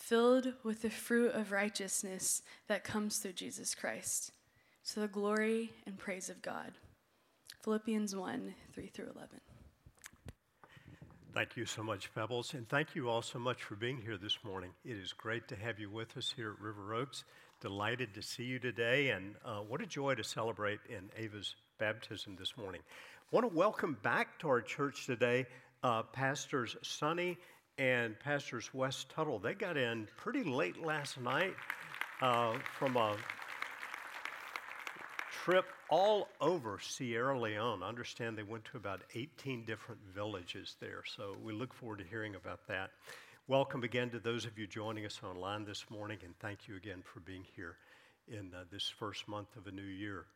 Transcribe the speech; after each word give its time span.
filled 0.00 0.54
with 0.64 0.82
the 0.82 0.90
fruit 0.90 1.32
of 1.34 1.52
righteousness 1.52 2.42
that 2.66 2.82
comes 2.82 3.18
through 3.18 3.34
Jesus 3.34 3.74
Christ, 3.74 4.32
to 4.92 5.00
the 5.00 5.08
glory 5.08 5.70
and 5.86 5.98
praise 5.98 6.30
of 6.30 6.42
God. 6.42 6.72
Philippians 7.62 8.16
1 8.16 8.54
3 8.72 8.86
through 8.86 9.10
11. 9.14 9.40
Thank 11.32 11.56
you 11.56 11.64
so 11.64 11.82
much, 11.82 12.12
Pebbles, 12.14 12.54
and 12.54 12.68
thank 12.68 12.96
you 12.96 13.08
all 13.08 13.22
so 13.22 13.38
much 13.38 13.62
for 13.62 13.76
being 13.76 14.00
here 14.00 14.16
this 14.16 14.38
morning. 14.42 14.70
It 14.84 14.96
is 14.96 15.12
great 15.12 15.46
to 15.48 15.56
have 15.56 15.78
you 15.78 15.88
with 15.90 16.16
us 16.16 16.32
here 16.34 16.52
at 16.52 16.60
River 16.60 16.94
Oaks. 16.94 17.24
Delighted 17.60 18.14
to 18.14 18.22
see 18.22 18.44
you 18.44 18.58
today, 18.58 19.10
and 19.10 19.34
uh, 19.44 19.58
what 19.58 19.82
a 19.82 19.86
joy 19.86 20.14
to 20.14 20.24
celebrate 20.24 20.80
in 20.88 21.10
Ava's 21.16 21.54
baptism 21.78 22.36
this 22.36 22.56
morning. 22.56 22.80
Want 23.30 23.48
to 23.48 23.56
welcome 23.56 23.96
back 24.02 24.38
to 24.40 24.48
our 24.48 24.62
church 24.62 25.06
today 25.06 25.46
uh, 25.82 26.02
Pastors 26.02 26.76
Sonny 26.82 27.38
and 27.80 28.20
Pastors 28.20 28.74
West 28.74 29.08
Tuttle. 29.08 29.38
They 29.38 29.54
got 29.54 29.78
in 29.78 30.06
pretty 30.18 30.44
late 30.44 30.84
last 30.84 31.18
night 31.18 31.54
uh, 32.20 32.58
from 32.78 32.98
a 32.98 33.16
trip 35.32 35.64
all 35.88 36.28
over 36.42 36.78
Sierra 36.78 37.40
Leone. 37.40 37.82
I 37.82 37.88
understand 37.88 38.36
they 38.36 38.42
went 38.42 38.66
to 38.66 38.76
about 38.76 39.00
18 39.14 39.64
different 39.64 39.98
villages 40.14 40.76
there, 40.78 41.02
so 41.06 41.34
we 41.42 41.54
look 41.54 41.72
forward 41.72 42.00
to 42.00 42.04
hearing 42.04 42.34
about 42.34 42.60
that. 42.68 42.90
Welcome 43.48 43.82
again 43.82 44.10
to 44.10 44.18
those 44.18 44.44
of 44.44 44.58
you 44.58 44.66
joining 44.66 45.06
us 45.06 45.18
online 45.24 45.64
this 45.64 45.86
morning, 45.88 46.18
and 46.22 46.38
thank 46.38 46.68
you 46.68 46.76
again 46.76 47.02
for 47.02 47.20
being 47.20 47.46
here 47.56 47.76
in 48.28 48.52
uh, 48.54 48.64
this 48.70 48.92
first 48.98 49.26
month 49.26 49.56
of 49.56 49.66
a 49.66 49.70
new 49.70 49.80
year. 49.80 50.26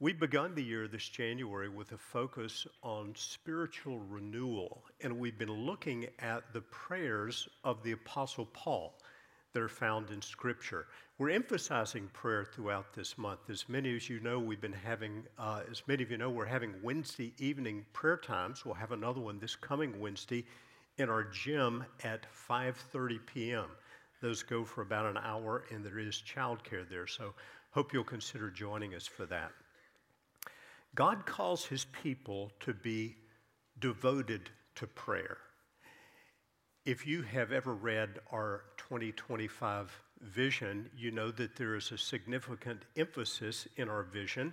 We've 0.00 0.20
begun 0.20 0.54
the 0.54 0.62
year 0.62 0.86
this 0.86 1.08
January 1.08 1.68
with 1.68 1.90
a 1.90 1.98
focus 1.98 2.68
on 2.84 3.14
spiritual 3.16 3.98
renewal, 3.98 4.84
and 5.00 5.18
we've 5.18 5.36
been 5.36 5.50
looking 5.50 6.06
at 6.20 6.52
the 6.52 6.60
prayers 6.60 7.48
of 7.64 7.82
the 7.82 7.90
Apostle 7.90 8.46
Paul 8.46 8.96
that 9.52 9.60
are 9.60 9.68
found 9.68 10.10
in 10.10 10.22
Scripture. 10.22 10.86
We're 11.18 11.30
emphasizing 11.30 12.06
prayer 12.12 12.44
throughout 12.44 12.94
this 12.94 13.18
month. 13.18 13.50
As 13.50 13.68
many 13.68 13.96
as 13.96 14.08
you 14.08 14.20
know, 14.20 14.38
we've 14.38 14.60
been 14.60 14.72
having, 14.72 15.24
uh, 15.36 15.62
as 15.68 15.82
many 15.88 16.04
of 16.04 16.12
you 16.12 16.16
know, 16.16 16.30
we're 16.30 16.44
having 16.44 16.80
Wednesday 16.80 17.34
evening 17.38 17.84
prayer 17.92 18.18
times. 18.18 18.64
We'll 18.64 18.74
have 18.74 18.92
another 18.92 19.20
one 19.20 19.40
this 19.40 19.56
coming 19.56 19.98
Wednesday 19.98 20.44
in 20.98 21.10
our 21.10 21.24
gym 21.24 21.84
at 22.04 22.24
5:30 22.32 23.18
p.m. 23.26 23.66
Those 24.22 24.44
go 24.44 24.64
for 24.64 24.82
about 24.82 25.06
an 25.06 25.16
hour, 25.16 25.64
and 25.72 25.84
there 25.84 25.98
is 25.98 26.22
childcare 26.24 26.88
there. 26.88 27.08
So, 27.08 27.34
hope 27.72 27.92
you'll 27.92 28.04
consider 28.04 28.48
joining 28.48 28.94
us 28.94 29.08
for 29.08 29.26
that. 29.26 29.50
God 30.94 31.26
calls 31.26 31.64
his 31.64 31.86
people 32.02 32.50
to 32.60 32.74
be 32.74 33.16
devoted 33.78 34.50
to 34.76 34.86
prayer. 34.86 35.38
If 36.84 37.06
you 37.06 37.22
have 37.22 37.52
ever 37.52 37.74
read 37.74 38.20
our 38.32 38.62
2025 38.78 40.02
vision, 40.20 40.90
you 40.96 41.10
know 41.10 41.30
that 41.32 41.56
there 41.56 41.76
is 41.76 41.92
a 41.92 41.98
significant 41.98 42.82
emphasis 42.96 43.68
in 43.76 43.88
our 43.88 44.02
vision. 44.02 44.52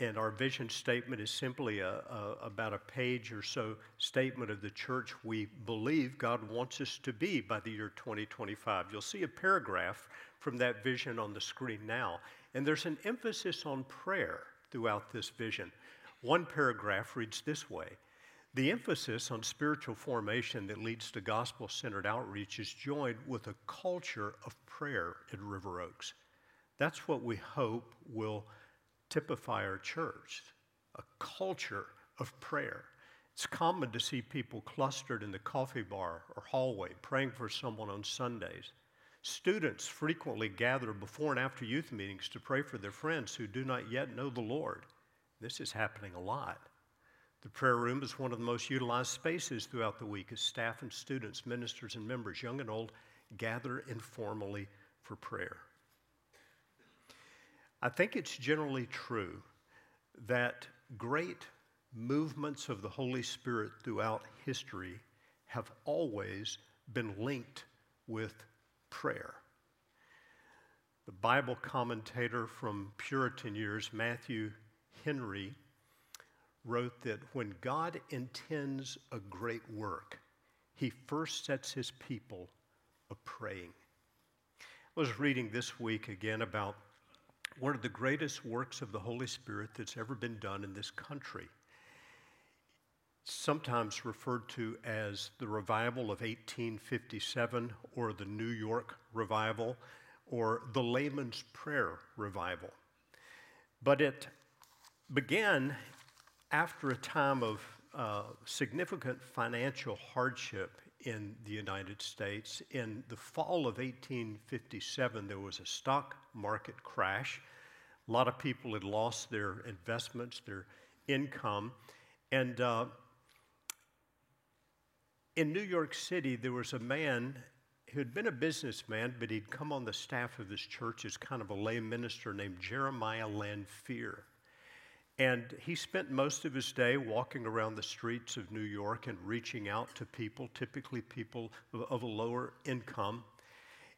And 0.00 0.16
our 0.16 0.30
vision 0.30 0.68
statement 0.68 1.20
is 1.20 1.30
simply 1.30 1.80
a, 1.80 1.88
a, 1.88 2.36
about 2.42 2.72
a 2.72 2.78
page 2.78 3.32
or 3.32 3.42
so 3.42 3.76
statement 3.98 4.50
of 4.50 4.62
the 4.62 4.70
church 4.70 5.14
we 5.24 5.46
believe 5.66 6.16
God 6.16 6.48
wants 6.50 6.80
us 6.80 6.98
to 7.02 7.12
be 7.12 7.40
by 7.40 7.60
the 7.60 7.70
year 7.70 7.92
2025. 7.96 8.86
You'll 8.90 9.02
see 9.02 9.24
a 9.24 9.28
paragraph 9.28 10.08
from 10.40 10.56
that 10.58 10.82
vision 10.82 11.18
on 11.18 11.34
the 11.34 11.40
screen 11.40 11.80
now. 11.86 12.18
And 12.54 12.66
there's 12.66 12.86
an 12.86 12.98
emphasis 13.04 13.66
on 13.66 13.84
prayer 13.84 14.44
throughout 14.74 15.12
this 15.12 15.28
vision. 15.28 15.70
One 16.20 16.44
paragraph 16.44 17.14
reads 17.14 17.42
this 17.42 17.70
way 17.70 17.86
The 18.54 18.72
emphasis 18.72 19.30
on 19.30 19.44
spiritual 19.44 19.94
formation 19.94 20.66
that 20.66 20.82
leads 20.82 21.12
to 21.12 21.20
gospel 21.20 21.68
centered 21.68 22.06
outreach 22.06 22.58
is 22.58 22.72
joined 22.72 23.18
with 23.28 23.46
a 23.46 23.54
culture 23.68 24.34
of 24.44 24.56
prayer 24.66 25.14
at 25.32 25.40
River 25.40 25.80
Oaks. 25.80 26.14
That's 26.76 27.06
what 27.06 27.22
we 27.22 27.36
hope 27.36 27.94
will 28.12 28.46
typify 29.10 29.64
our 29.64 29.78
church 29.78 30.42
a 30.98 31.02
culture 31.20 31.86
of 32.18 32.38
prayer. 32.40 32.84
It's 33.32 33.46
common 33.46 33.92
to 33.92 34.00
see 34.00 34.22
people 34.22 34.60
clustered 34.62 35.22
in 35.22 35.30
the 35.30 35.38
coffee 35.38 35.82
bar 35.82 36.22
or 36.34 36.42
hallway 36.50 36.90
praying 37.00 37.30
for 37.30 37.48
someone 37.48 37.90
on 37.90 38.02
Sundays. 38.02 38.72
Students 39.26 39.86
frequently 39.88 40.50
gather 40.50 40.92
before 40.92 41.30
and 41.30 41.40
after 41.40 41.64
youth 41.64 41.92
meetings 41.92 42.28
to 42.28 42.38
pray 42.38 42.60
for 42.60 42.76
their 42.76 42.90
friends 42.90 43.34
who 43.34 43.46
do 43.46 43.64
not 43.64 43.90
yet 43.90 44.14
know 44.14 44.28
the 44.28 44.42
Lord. 44.42 44.82
This 45.40 45.60
is 45.60 45.72
happening 45.72 46.12
a 46.14 46.20
lot. 46.20 46.60
The 47.40 47.48
prayer 47.48 47.78
room 47.78 48.02
is 48.02 48.18
one 48.18 48.32
of 48.32 48.38
the 48.38 48.44
most 48.44 48.68
utilized 48.68 49.08
spaces 49.08 49.64
throughout 49.64 49.98
the 49.98 50.04
week 50.04 50.30
as 50.30 50.42
staff 50.42 50.82
and 50.82 50.92
students, 50.92 51.46
ministers 51.46 51.94
and 51.94 52.06
members, 52.06 52.42
young 52.42 52.60
and 52.60 52.68
old, 52.68 52.92
gather 53.38 53.78
informally 53.88 54.68
for 55.00 55.16
prayer. 55.16 55.56
I 57.80 57.88
think 57.88 58.16
it's 58.16 58.36
generally 58.36 58.84
true 58.84 59.42
that 60.26 60.66
great 60.98 61.46
movements 61.94 62.68
of 62.68 62.82
the 62.82 62.90
Holy 62.90 63.22
Spirit 63.22 63.72
throughout 63.82 64.26
history 64.44 65.00
have 65.46 65.70
always 65.86 66.58
been 66.92 67.14
linked 67.18 67.64
with 68.06 68.34
prayer. 68.94 69.34
The 71.06 71.12
Bible 71.12 71.56
commentator 71.56 72.46
from 72.46 72.92
Puritan 72.96 73.56
years, 73.56 73.90
Matthew 73.92 74.52
Henry, 75.04 75.52
wrote 76.64 77.02
that 77.02 77.18
when 77.32 77.56
God 77.60 78.00
intends 78.10 78.96
a 79.10 79.18
great 79.18 79.68
work, 79.70 80.20
he 80.76 80.90
first 81.08 81.44
sets 81.44 81.72
his 81.72 81.90
people 81.90 82.48
a 83.10 83.16
praying. 83.24 83.72
I 84.60 85.00
was 85.00 85.18
reading 85.18 85.50
this 85.50 85.80
week 85.80 86.08
again 86.08 86.42
about 86.42 86.76
one 87.58 87.74
of 87.74 87.82
the 87.82 87.88
greatest 87.88 88.44
works 88.46 88.80
of 88.80 88.92
the 88.92 89.00
Holy 89.00 89.26
Spirit 89.26 89.70
that's 89.76 89.96
ever 89.96 90.14
been 90.14 90.38
done 90.38 90.62
in 90.62 90.72
this 90.72 90.92
country 90.92 91.48
sometimes 93.24 94.04
referred 94.04 94.48
to 94.50 94.76
as 94.84 95.30
the 95.38 95.48
revival 95.48 96.04
of 96.04 96.20
1857 96.20 97.72
or 97.96 98.12
the 98.12 98.24
New 98.24 98.48
York 98.48 98.96
revival 99.12 99.76
or 100.26 100.62
the 100.72 100.82
layman's 100.82 101.44
prayer 101.52 101.98
revival. 102.16 102.70
But 103.82 104.00
it 104.00 104.28
began 105.12 105.76
after 106.50 106.90
a 106.90 106.96
time 106.96 107.42
of 107.42 107.60
uh, 107.94 108.22
significant 108.44 109.22
financial 109.22 109.96
hardship 109.96 110.80
in 111.00 111.34
the 111.44 111.52
United 111.52 112.00
States. 112.00 112.62
In 112.70 113.04
the 113.08 113.16
fall 113.16 113.66
of 113.66 113.78
1857, 113.78 115.28
there 115.28 115.38
was 115.38 115.60
a 115.60 115.66
stock 115.66 116.16
market 116.34 116.82
crash. 116.82 117.40
A 118.08 118.12
lot 118.12 118.28
of 118.28 118.38
people 118.38 118.74
had 118.74 118.84
lost 118.84 119.30
their 119.30 119.60
investments, 119.66 120.40
their 120.46 120.66
income, 121.08 121.72
and 122.32 122.60
uh, 122.60 122.86
in 125.36 125.52
New 125.52 125.60
York 125.60 125.94
City, 125.94 126.36
there 126.36 126.52
was 126.52 126.72
a 126.72 126.78
man 126.78 127.36
who 127.92 127.98
had 127.98 128.14
been 128.14 128.28
a 128.28 128.32
businessman, 128.32 129.14
but 129.18 129.30
he'd 129.30 129.50
come 129.50 129.72
on 129.72 129.84
the 129.84 129.92
staff 129.92 130.38
of 130.38 130.48
this 130.48 130.60
church 130.60 131.04
as 131.04 131.16
kind 131.16 131.42
of 131.42 131.50
a 131.50 131.54
lay 131.54 131.80
minister 131.80 132.32
named 132.32 132.56
Jeremiah 132.60 133.28
Lanphier. 133.28 134.24
And 135.18 135.44
he 135.60 135.76
spent 135.76 136.10
most 136.10 136.44
of 136.44 136.54
his 136.54 136.72
day 136.72 136.96
walking 136.96 137.46
around 137.46 137.76
the 137.76 137.82
streets 137.82 138.36
of 138.36 138.50
New 138.50 138.60
York 138.60 139.06
and 139.06 139.16
reaching 139.24 139.68
out 139.68 139.94
to 139.94 140.06
people, 140.06 140.48
typically 140.54 141.00
people 141.00 141.52
of, 141.72 141.82
of 141.82 142.02
a 142.02 142.06
lower 142.06 142.54
income. 142.64 143.22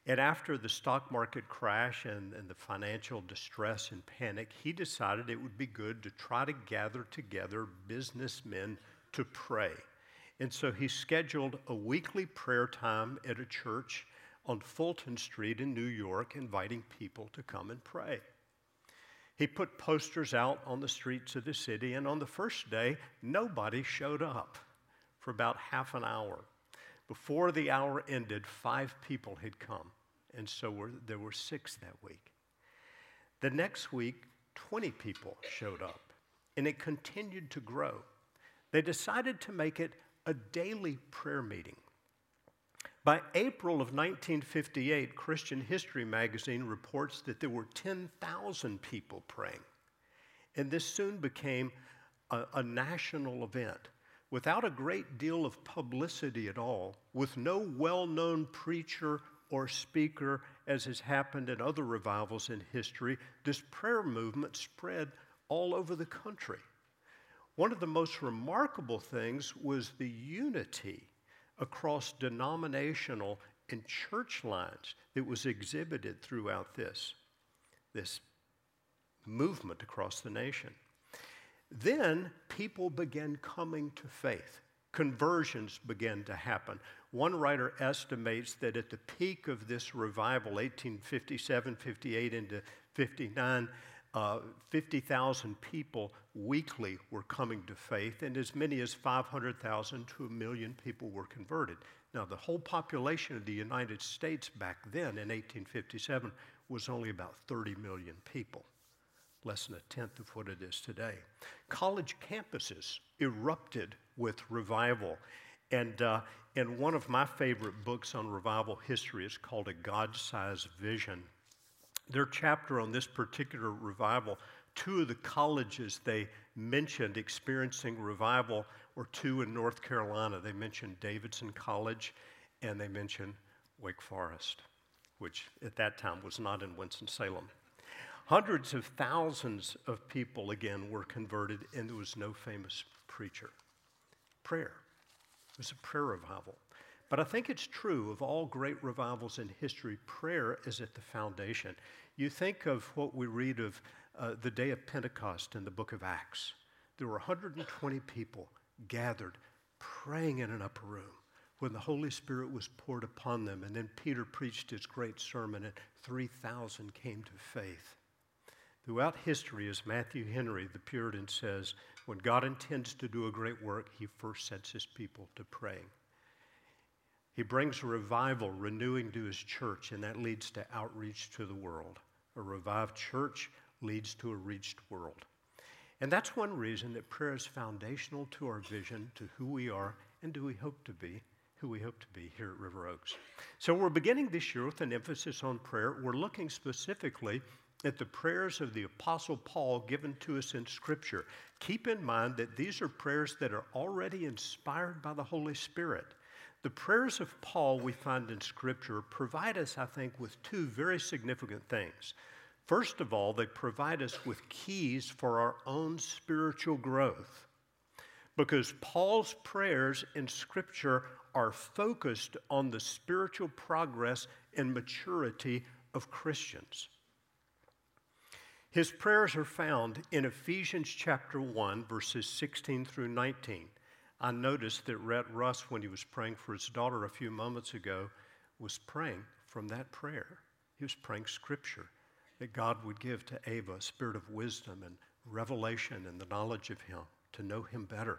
And 0.06 0.20
after 0.20 0.58
the 0.58 0.68
stock 0.68 1.10
market 1.10 1.48
crash 1.48 2.04
and, 2.04 2.34
and, 2.34 2.48
the 2.48 2.54
financial 2.54 3.22
distress 3.22 3.90
and 3.92 4.04
panic, 4.06 4.50
he 4.62 4.72
decided 4.72 5.30
it 5.30 5.42
would 5.42 5.58
be 5.58 5.66
good 5.66 6.02
to 6.02 6.10
try 6.10 6.44
to 6.44 6.52
gather 6.66 7.06
together 7.10 7.66
businessmen 7.88 8.78
to 9.12 9.24
pray. 9.24 9.72
And 10.38 10.52
so 10.52 10.70
he 10.70 10.88
scheduled 10.88 11.58
a 11.66 11.74
weekly 11.74 12.26
prayer 12.26 12.66
time 12.66 13.18
at 13.26 13.40
a 13.40 13.46
church 13.46 14.06
on 14.44 14.60
Fulton 14.60 15.16
Street 15.16 15.60
in 15.60 15.74
New 15.74 15.80
York, 15.80 16.36
inviting 16.36 16.82
people 16.98 17.28
to 17.32 17.42
come 17.42 17.70
and 17.70 17.82
pray. 17.82 18.20
He 19.36 19.46
put 19.46 19.78
posters 19.78 20.34
out 20.34 20.60
on 20.66 20.80
the 20.80 20.88
streets 20.88 21.36
of 21.36 21.44
the 21.44 21.54
city, 21.54 21.94
and 21.94 22.06
on 22.06 22.18
the 22.18 22.26
first 22.26 22.70
day, 22.70 22.96
nobody 23.22 23.82
showed 23.82 24.22
up 24.22 24.56
for 25.18 25.30
about 25.30 25.56
half 25.56 25.94
an 25.94 26.04
hour. 26.04 26.44
Before 27.08 27.52
the 27.52 27.70
hour 27.70 28.02
ended, 28.08 28.46
five 28.46 28.94
people 29.06 29.36
had 29.36 29.58
come, 29.58 29.90
and 30.36 30.48
so 30.48 30.70
were, 30.70 30.92
there 31.06 31.18
were 31.18 31.32
six 31.32 31.76
that 31.76 32.02
week. 32.02 32.32
The 33.40 33.50
next 33.50 33.92
week, 33.92 34.22
20 34.54 34.90
people 34.92 35.36
showed 35.48 35.82
up, 35.82 36.12
and 36.56 36.66
it 36.66 36.78
continued 36.78 37.50
to 37.50 37.60
grow. 37.60 37.96
They 38.72 38.82
decided 38.82 39.40
to 39.42 39.52
make 39.52 39.80
it 39.80 39.92
a 40.26 40.34
daily 40.34 40.98
prayer 41.10 41.42
meeting. 41.42 41.76
By 43.04 43.20
April 43.36 43.76
of 43.76 43.94
1958, 43.94 45.14
Christian 45.14 45.60
History 45.60 46.04
magazine 46.04 46.64
reports 46.64 47.20
that 47.22 47.38
there 47.38 47.50
were 47.50 47.68
10,000 47.74 48.82
people 48.82 49.22
praying. 49.28 49.60
And 50.56 50.70
this 50.70 50.84
soon 50.84 51.18
became 51.18 51.70
a, 52.30 52.44
a 52.54 52.62
national 52.64 53.44
event 53.44 53.88
without 54.32 54.64
a 54.64 54.70
great 54.70 55.18
deal 55.18 55.46
of 55.46 55.62
publicity 55.62 56.48
at 56.48 56.58
all, 56.58 56.96
with 57.14 57.36
no 57.36 57.58
well 57.78 58.08
known 58.08 58.48
preacher 58.50 59.20
or 59.50 59.68
speaker, 59.68 60.42
as 60.66 60.84
has 60.84 60.98
happened 60.98 61.48
in 61.48 61.60
other 61.60 61.84
revivals 61.84 62.50
in 62.50 62.60
history, 62.72 63.16
this 63.44 63.62
prayer 63.70 64.02
movement 64.02 64.56
spread 64.56 65.12
all 65.48 65.74
over 65.74 65.94
the 65.94 66.06
country. 66.06 66.58
One 67.56 67.72
of 67.72 67.80
the 67.80 67.86
most 67.86 68.22
remarkable 68.22 69.00
things 69.00 69.56
was 69.56 69.92
the 69.98 70.08
unity 70.08 71.08
across 71.58 72.12
denominational 72.12 73.40
and 73.70 73.84
church 73.86 74.44
lines 74.44 74.94
that 75.14 75.26
was 75.26 75.46
exhibited 75.46 76.22
throughout 76.22 76.74
this, 76.74 77.14
this 77.94 78.20
movement 79.24 79.82
across 79.82 80.20
the 80.20 80.30
nation. 80.30 80.70
Then 81.70 82.30
people 82.48 82.90
began 82.90 83.36
coming 83.36 83.90
to 83.96 84.06
faith. 84.06 84.60
Conversions 84.92 85.80
began 85.86 86.24
to 86.24 86.34
happen. 86.34 86.78
One 87.10 87.34
writer 87.34 87.72
estimates 87.80 88.54
that 88.54 88.76
at 88.76 88.90
the 88.90 88.98
peak 89.18 89.48
of 89.48 89.66
this 89.66 89.94
revival, 89.94 90.52
1857, 90.52 91.74
58 91.76 92.34
into 92.34 92.62
59, 92.94 93.68
uh, 94.16 94.38
50,000 94.70 95.60
people 95.60 96.10
weekly 96.34 96.98
were 97.10 97.22
coming 97.24 97.62
to 97.66 97.74
faith, 97.74 98.22
and 98.22 98.36
as 98.36 98.54
many 98.54 98.80
as 98.80 98.94
500,000 98.94 100.06
to 100.16 100.24
a 100.24 100.28
million 100.30 100.74
people 100.82 101.10
were 101.10 101.26
converted. 101.26 101.76
Now, 102.14 102.24
the 102.24 102.34
whole 102.34 102.58
population 102.58 103.36
of 103.36 103.44
the 103.44 103.52
United 103.52 104.00
States 104.00 104.48
back 104.48 104.78
then 104.90 105.18
in 105.18 105.28
1857 105.28 106.32
was 106.70 106.88
only 106.88 107.10
about 107.10 107.34
30 107.46 107.74
million 107.76 108.16
people 108.24 108.64
less 109.44 109.66
than 109.66 109.76
a 109.76 109.80
tenth 109.94 110.18
of 110.18 110.28
what 110.30 110.48
it 110.48 110.60
is 110.60 110.80
today. 110.80 111.14
College 111.68 112.16
campuses 112.28 112.98
erupted 113.20 113.94
with 114.16 114.42
revival. 114.50 115.16
And, 115.70 116.00
uh, 116.02 116.22
and 116.56 116.78
one 116.78 116.94
of 116.94 117.08
my 117.08 117.24
favorite 117.24 117.84
books 117.84 118.14
on 118.14 118.26
revival 118.26 118.76
history 118.76 119.24
is 119.24 119.38
called 119.38 119.68
A 119.68 119.72
God 119.72 120.16
Sized 120.16 120.68
Vision. 120.80 121.22
Their 122.08 122.26
chapter 122.26 122.80
on 122.80 122.92
this 122.92 123.06
particular 123.06 123.70
revival, 123.70 124.38
two 124.74 125.02
of 125.02 125.08
the 125.08 125.14
colleges 125.16 126.00
they 126.04 126.28
mentioned 126.54 127.16
experiencing 127.16 127.98
revival 127.98 128.64
were 128.94 129.08
two 129.12 129.42
in 129.42 129.52
North 129.52 129.82
Carolina. 129.82 130.40
They 130.40 130.52
mentioned 130.52 131.00
Davidson 131.00 131.50
College 131.52 132.14
and 132.62 132.80
they 132.80 132.88
mentioned 132.88 133.34
Wake 133.80 134.00
Forest, 134.00 134.62
which 135.18 135.46
at 135.64 135.76
that 135.76 135.98
time 135.98 136.22
was 136.22 136.38
not 136.38 136.62
in 136.62 136.76
Winston-Salem. 136.76 137.48
Hundreds 138.26 138.74
of 138.74 138.86
thousands 138.96 139.76
of 139.86 140.08
people 140.08 140.50
again 140.50 140.90
were 140.90 141.04
converted, 141.04 141.60
and 141.76 141.88
there 141.88 141.96
was 141.96 142.16
no 142.16 142.32
famous 142.32 142.82
preacher. 143.06 143.50
Prayer. 144.42 144.72
It 145.52 145.58
was 145.58 145.70
a 145.70 145.76
prayer 145.76 146.04
revival. 146.04 146.56
But 147.08 147.20
I 147.20 147.24
think 147.24 147.48
it's 147.48 147.66
true 147.66 148.10
of 148.10 148.20
all 148.20 148.46
great 148.46 148.82
revivals 148.82 149.38
in 149.38 149.50
history, 149.60 149.96
prayer 150.06 150.58
is 150.66 150.80
at 150.80 150.94
the 150.94 151.00
foundation. 151.00 151.76
You 152.16 152.28
think 152.28 152.66
of 152.66 152.84
what 152.96 153.14
we 153.14 153.26
read 153.26 153.60
of 153.60 153.80
uh, 154.18 154.34
the 154.42 154.50
day 154.50 154.70
of 154.70 154.86
Pentecost 154.86 155.54
in 155.54 155.64
the 155.64 155.70
book 155.70 155.92
of 155.92 156.02
Acts. 156.02 156.52
There 156.98 157.06
were 157.06 157.14
120 157.14 158.00
people 158.00 158.48
gathered 158.88 159.38
praying 159.78 160.38
in 160.38 160.50
an 160.50 160.62
upper 160.62 160.86
room 160.86 161.12
when 161.58 161.72
the 161.72 161.78
Holy 161.78 162.10
Spirit 162.10 162.52
was 162.52 162.68
poured 162.76 163.04
upon 163.04 163.44
them. 163.44 163.62
And 163.62 163.74
then 163.74 163.88
Peter 163.96 164.24
preached 164.24 164.70
his 164.70 164.86
great 164.86 165.20
sermon, 165.20 165.64
and 165.64 165.74
3,000 166.02 166.92
came 166.94 167.22
to 167.22 167.32
faith. 167.38 167.96
Throughout 168.84 169.16
history, 169.24 169.68
as 169.68 169.86
Matthew 169.86 170.30
Henry, 170.30 170.68
the 170.72 170.78
Puritan, 170.78 171.28
says, 171.28 171.74
when 172.06 172.18
God 172.18 172.44
intends 172.44 172.94
to 172.94 173.08
do 173.08 173.26
a 173.26 173.32
great 173.32 173.60
work, 173.62 173.90
he 173.98 174.06
first 174.06 174.46
sets 174.46 174.70
his 174.70 174.86
people 174.86 175.28
to 175.36 175.44
praying. 175.44 175.86
He 177.36 177.42
brings 177.42 177.84
revival, 177.84 178.50
renewing 178.50 179.12
to 179.12 179.24
his 179.24 179.36
church, 179.36 179.92
and 179.92 180.02
that 180.02 180.16
leads 180.16 180.50
to 180.52 180.66
outreach 180.72 181.30
to 181.32 181.44
the 181.44 181.54
world. 181.54 181.98
A 182.34 182.40
revived 182.40 182.96
church 182.96 183.50
leads 183.82 184.14
to 184.14 184.30
a 184.30 184.36
reached 184.36 184.78
world. 184.90 185.26
And 186.00 186.10
that's 186.10 186.34
one 186.34 186.56
reason 186.56 186.94
that 186.94 187.10
prayer 187.10 187.34
is 187.34 187.46
foundational 187.46 188.26
to 188.32 188.46
our 188.46 188.60
vision, 188.60 189.10
to 189.16 189.28
who 189.36 189.46
we 189.46 189.68
are, 189.68 189.96
and 190.22 190.32
do 190.32 190.44
we 190.44 190.54
hope 190.54 190.82
to 190.84 190.94
be, 190.94 191.20
who 191.56 191.68
we 191.68 191.78
hope 191.78 192.00
to 192.00 192.06
be 192.14 192.32
here 192.38 192.52
at 192.52 192.58
River 192.58 192.88
Oaks. 192.88 193.14
So 193.58 193.74
we're 193.74 193.90
beginning 193.90 194.28
this 194.28 194.54
year 194.54 194.64
with 194.64 194.80
an 194.80 194.94
emphasis 194.94 195.44
on 195.44 195.58
prayer. 195.58 195.96
We're 196.02 196.12
looking 196.12 196.48
specifically 196.48 197.42
at 197.84 197.98
the 197.98 198.06
prayers 198.06 198.62
of 198.62 198.72
the 198.72 198.84
Apostle 198.84 199.36
Paul 199.36 199.80
given 199.80 200.16
to 200.20 200.38
us 200.38 200.54
in 200.54 200.66
Scripture. 200.66 201.26
Keep 201.60 201.86
in 201.86 202.02
mind 202.02 202.38
that 202.38 202.56
these 202.56 202.80
are 202.80 202.88
prayers 202.88 203.36
that 203.40 203.52
are 203.52 203.64
already 203.74 204.24
inspired 204.24 205.02
by 205.02 205.12
the 205.12 205.22
Holy 205.22 205.54
Spirit. 205.54 206.06
The 206.66 206.70
prayers 206.70 207.20
of 207.20 207.40
Paul 207.42 207.78
we 207.78 207.92
find 207.92 208.28
in 208.28 208.40
Scripture 208.40 209.00
provide 209.00 209.56
us, 209.56 209.78
I 209.78 209.86
think, 209.86 210.18
with 210.18 210.42
two 210.42 210.66
very 210.66 210.98
significant 210.98 211.62
things. 211.68 212.14
First 212.66 213.00
of 213.00 213.12
all, 213.12 213.32
they 213.32 213.46
provide 213.46 214.02
us 214.02 214.26
with 214.26 214.48
keys 214.48 215.08
for 215.08 215.38
our 215.38 215.54
own 215.64 215.96
spiritual 216.00 216.76
growth. 216.76 217.46
Because 218.36 218.74
Paul's 218.80 219.36
prayers 219.44 220.04
in 220.16 220.26
Scripture 220.26 221.04
are 221.36 221.52
focused 221.52 222.36
on 222.50 222.72
the 222.72 222.80
spiritual 222.80 223.52
progress 223.54 224.26
and 224.56 224.74
maturity 224.74 225.64
of 225.94 226.10
Christians. 226.10 226.88
His 228.70 228.90
prayers 228.90 229.36
are 229.36 229.44
found 229.44 230.02
in 230.10 230.24
Ephesians 230.24 230.88
chapter 230.88 231.40
1, 231.40 231.84
verses 231.84 232.26
16 232.26 232.86
through 232.86 233.06
19. 233.06 233.68
I 234.20 234.30
noticed 234.30 234.86
that 234.86 234.96
Rhett 234.96 235.30
Russ, 235.30 235.70
when 235.70 235.82
he 235.82 235.88
was 235.88 236.02
praying 236.02 236.36
for 236.36 236.54
his 236.54 236.68
daughter 236.68 237.04
a 237.04 237.10
few 237.10 237.30
moments 237.30 237.74
ago, 237.74 238.08
was 238.58 238.78
praying 238.78 239.22
from 239.46 239.68
that 239.68 239.92
prayer. 239.92 240.38
He 240.78 240.84
was 240.84 240.94
praying 240.94 241.26
scripture 241.26 241.90
that 242.38 242.52
God 242.52 242.82
would 242.84 242.98
give 242.98 243.26
to 243.26 243.40
Ava 243.46 243.74
a 243.74 243.80
spirit 243.80 244.16
of 244.16 244.30
wisdom 244.30 244.82
and 244.84 244.96
revelation 245.26 246.06
and 246.06 246.20
the 246.20 246.26
knowledge 246.26 246.70
of 246.70 246.80
Him 246.80 247.00
to 247.34 247.42
know 247.42 247.62
Him 247.62 247.84
better. 247.84 248.18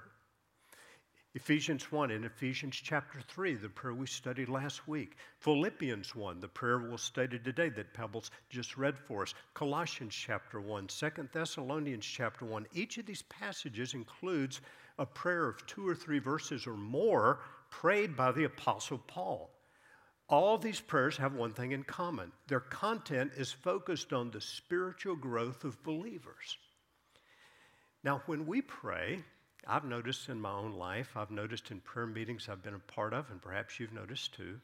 Ephesians 1.33 1.91
1 1.91 2.09
in 2.09 2.23
Ephesians 2.23 2.75
chapter 2.75 3.19
3, 3.21 3.55
the 3.55 3.69
prayer 3.69 3.93
we 3.93 4.07
studied 4.07 4.49
last 4.49 4.87
week. 4.87 5.17
Philippians 5.39 6.15
1, 6.15 6.39
the 6.39 6.47
prayer 6.47 6.79
we'll 6.79 6.97
study 6.97 7.37
today 7.37 7.69
that 7.69 7.93
Pebbles 7.93 8.31
just 8.49 8.77
read 8.77 8.97
for 8.97 9.23
us. 9.23 9.35
Colossians 9.53 10.15
chapter 10.15 10.59
1, 10.59 10.87
2 10.87 11.09
Thessalonians 11.31 12.05
chapter 12.05 12.45
1. 12.45 12.65
Each 12.73 12.97
of 12.97 13.05
these 13.05 13.21
passages 13.23 13.93
includes 13.93 14.61
a 14.97 15.05
prayer 15.05 15.47
of 15.47 15.65
two 15.65 15.87
or 15.87 15.95
three 15.95 16.19
verses 16.19 16.65
or 16.65 16.75
more 16.75 17.39
prayed 17.69 18.15
by 18.15 18.31
the 18.31 18.45
Apostle 18.45 19.01
Paul. 19.07 19.51
All 20.29 20.57
these 20.57 20.81
prayers 20.81 21.17
have 21.17 21.33
one 21.33 21.53
thing 21.53 21.71
in 21.71 21.83
common 21.83 22.31
their 22.47 22.59
content 22.59 23.31
is 23.37 23.51
focused 23.51 24.11
on 24.11 24.31
the 24.31 24.41
spiritual 24.41 25.15
growth 25.15 25.63
of 25.63 25.81
believers. 25.83 26.57
Now, 28.03 28.21
when 28.25 28.45
we 28.45 28.61
pray, 28.61 29.23
I've 29.65 29.85
noticed 29.85 30.29
in 30.29 30.39
my 30.39 30.51
own 30.51 30.73
life, 30.73 31.15
I've 31.15 31.31
noticed 31.31 31.71
in 31.71 31.79
prayer 31.81 32.07
meetings 32.07 32.47
I've 32.49 32.63
been 32.63 32.73
a 32.75 32.79
part 32.79 33.13
of, 33.13 33.29
and 33.31 33.41
perhaps 33.41 33.79
you've 33.79 33.93
noticed 33.93 34.33
too, 34.33 34.59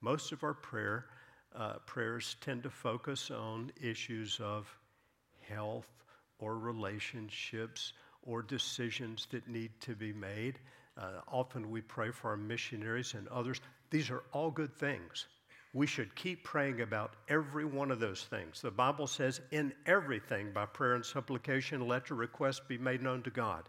most 0.00 0.32
of 0.32 0.42
our 0.42 0.54
prayer 0.54 1.06
uh, 1.54 1.74
prayers 1.86 2.36
tend 2.40 2.62
to 2.62 2.70
focus 2.70 3.30
on 3.30 3.72
issues 3.80 4.38
of 4.40 4.72
health 5.48 5.88
or 6.38 6.58
relationships 6.58 7.92
or 8.22 8.42
decisions 8.42 9.26
that 9.30 9.48
need 9.48 9.70
to 9.80 9.94
be 9.94 10.12
made. 10.12 10.58
Uh, 10.96 11.20
often 11.28 11.70
we 11.70 11.80
pray 11.80 12.10
for 12.10 12.30
our 12.30 12.36
missionaries 12.36 13.14
and 13.14 13.28
others. 13.28 13.60
These 13.90 14.10
are 14.10 14.22
all 14.32 14.50
good 14.50 14.74
things. 14.74 15.26
we 15.72 15.86
should 15.86 16.14
keep 16.16 16.42
praying 16.42 16.80
about 16.80 17.14
every 17.28 17.64
one 17.64 17.90
of 17.90 18.00
those 18.00 18.24
things. 18.24 18.60
The 18.60 18.70
Bible 18.70 19.06
says, 19.06 19.40
in 19.52 19.72
everything, 19.86 20.52
by 20.52 20.66
prayer 20.66 20.94
and 20.94 21.04
supplication, 21.04 21.86
let 21.86 22.10
your 22.10 22.18
requests 22.18 22.60
be 22.66 22.78
made 22.78 23.02
known 23.02 23.22
to 23.22 23.30
God. 23.30 23.68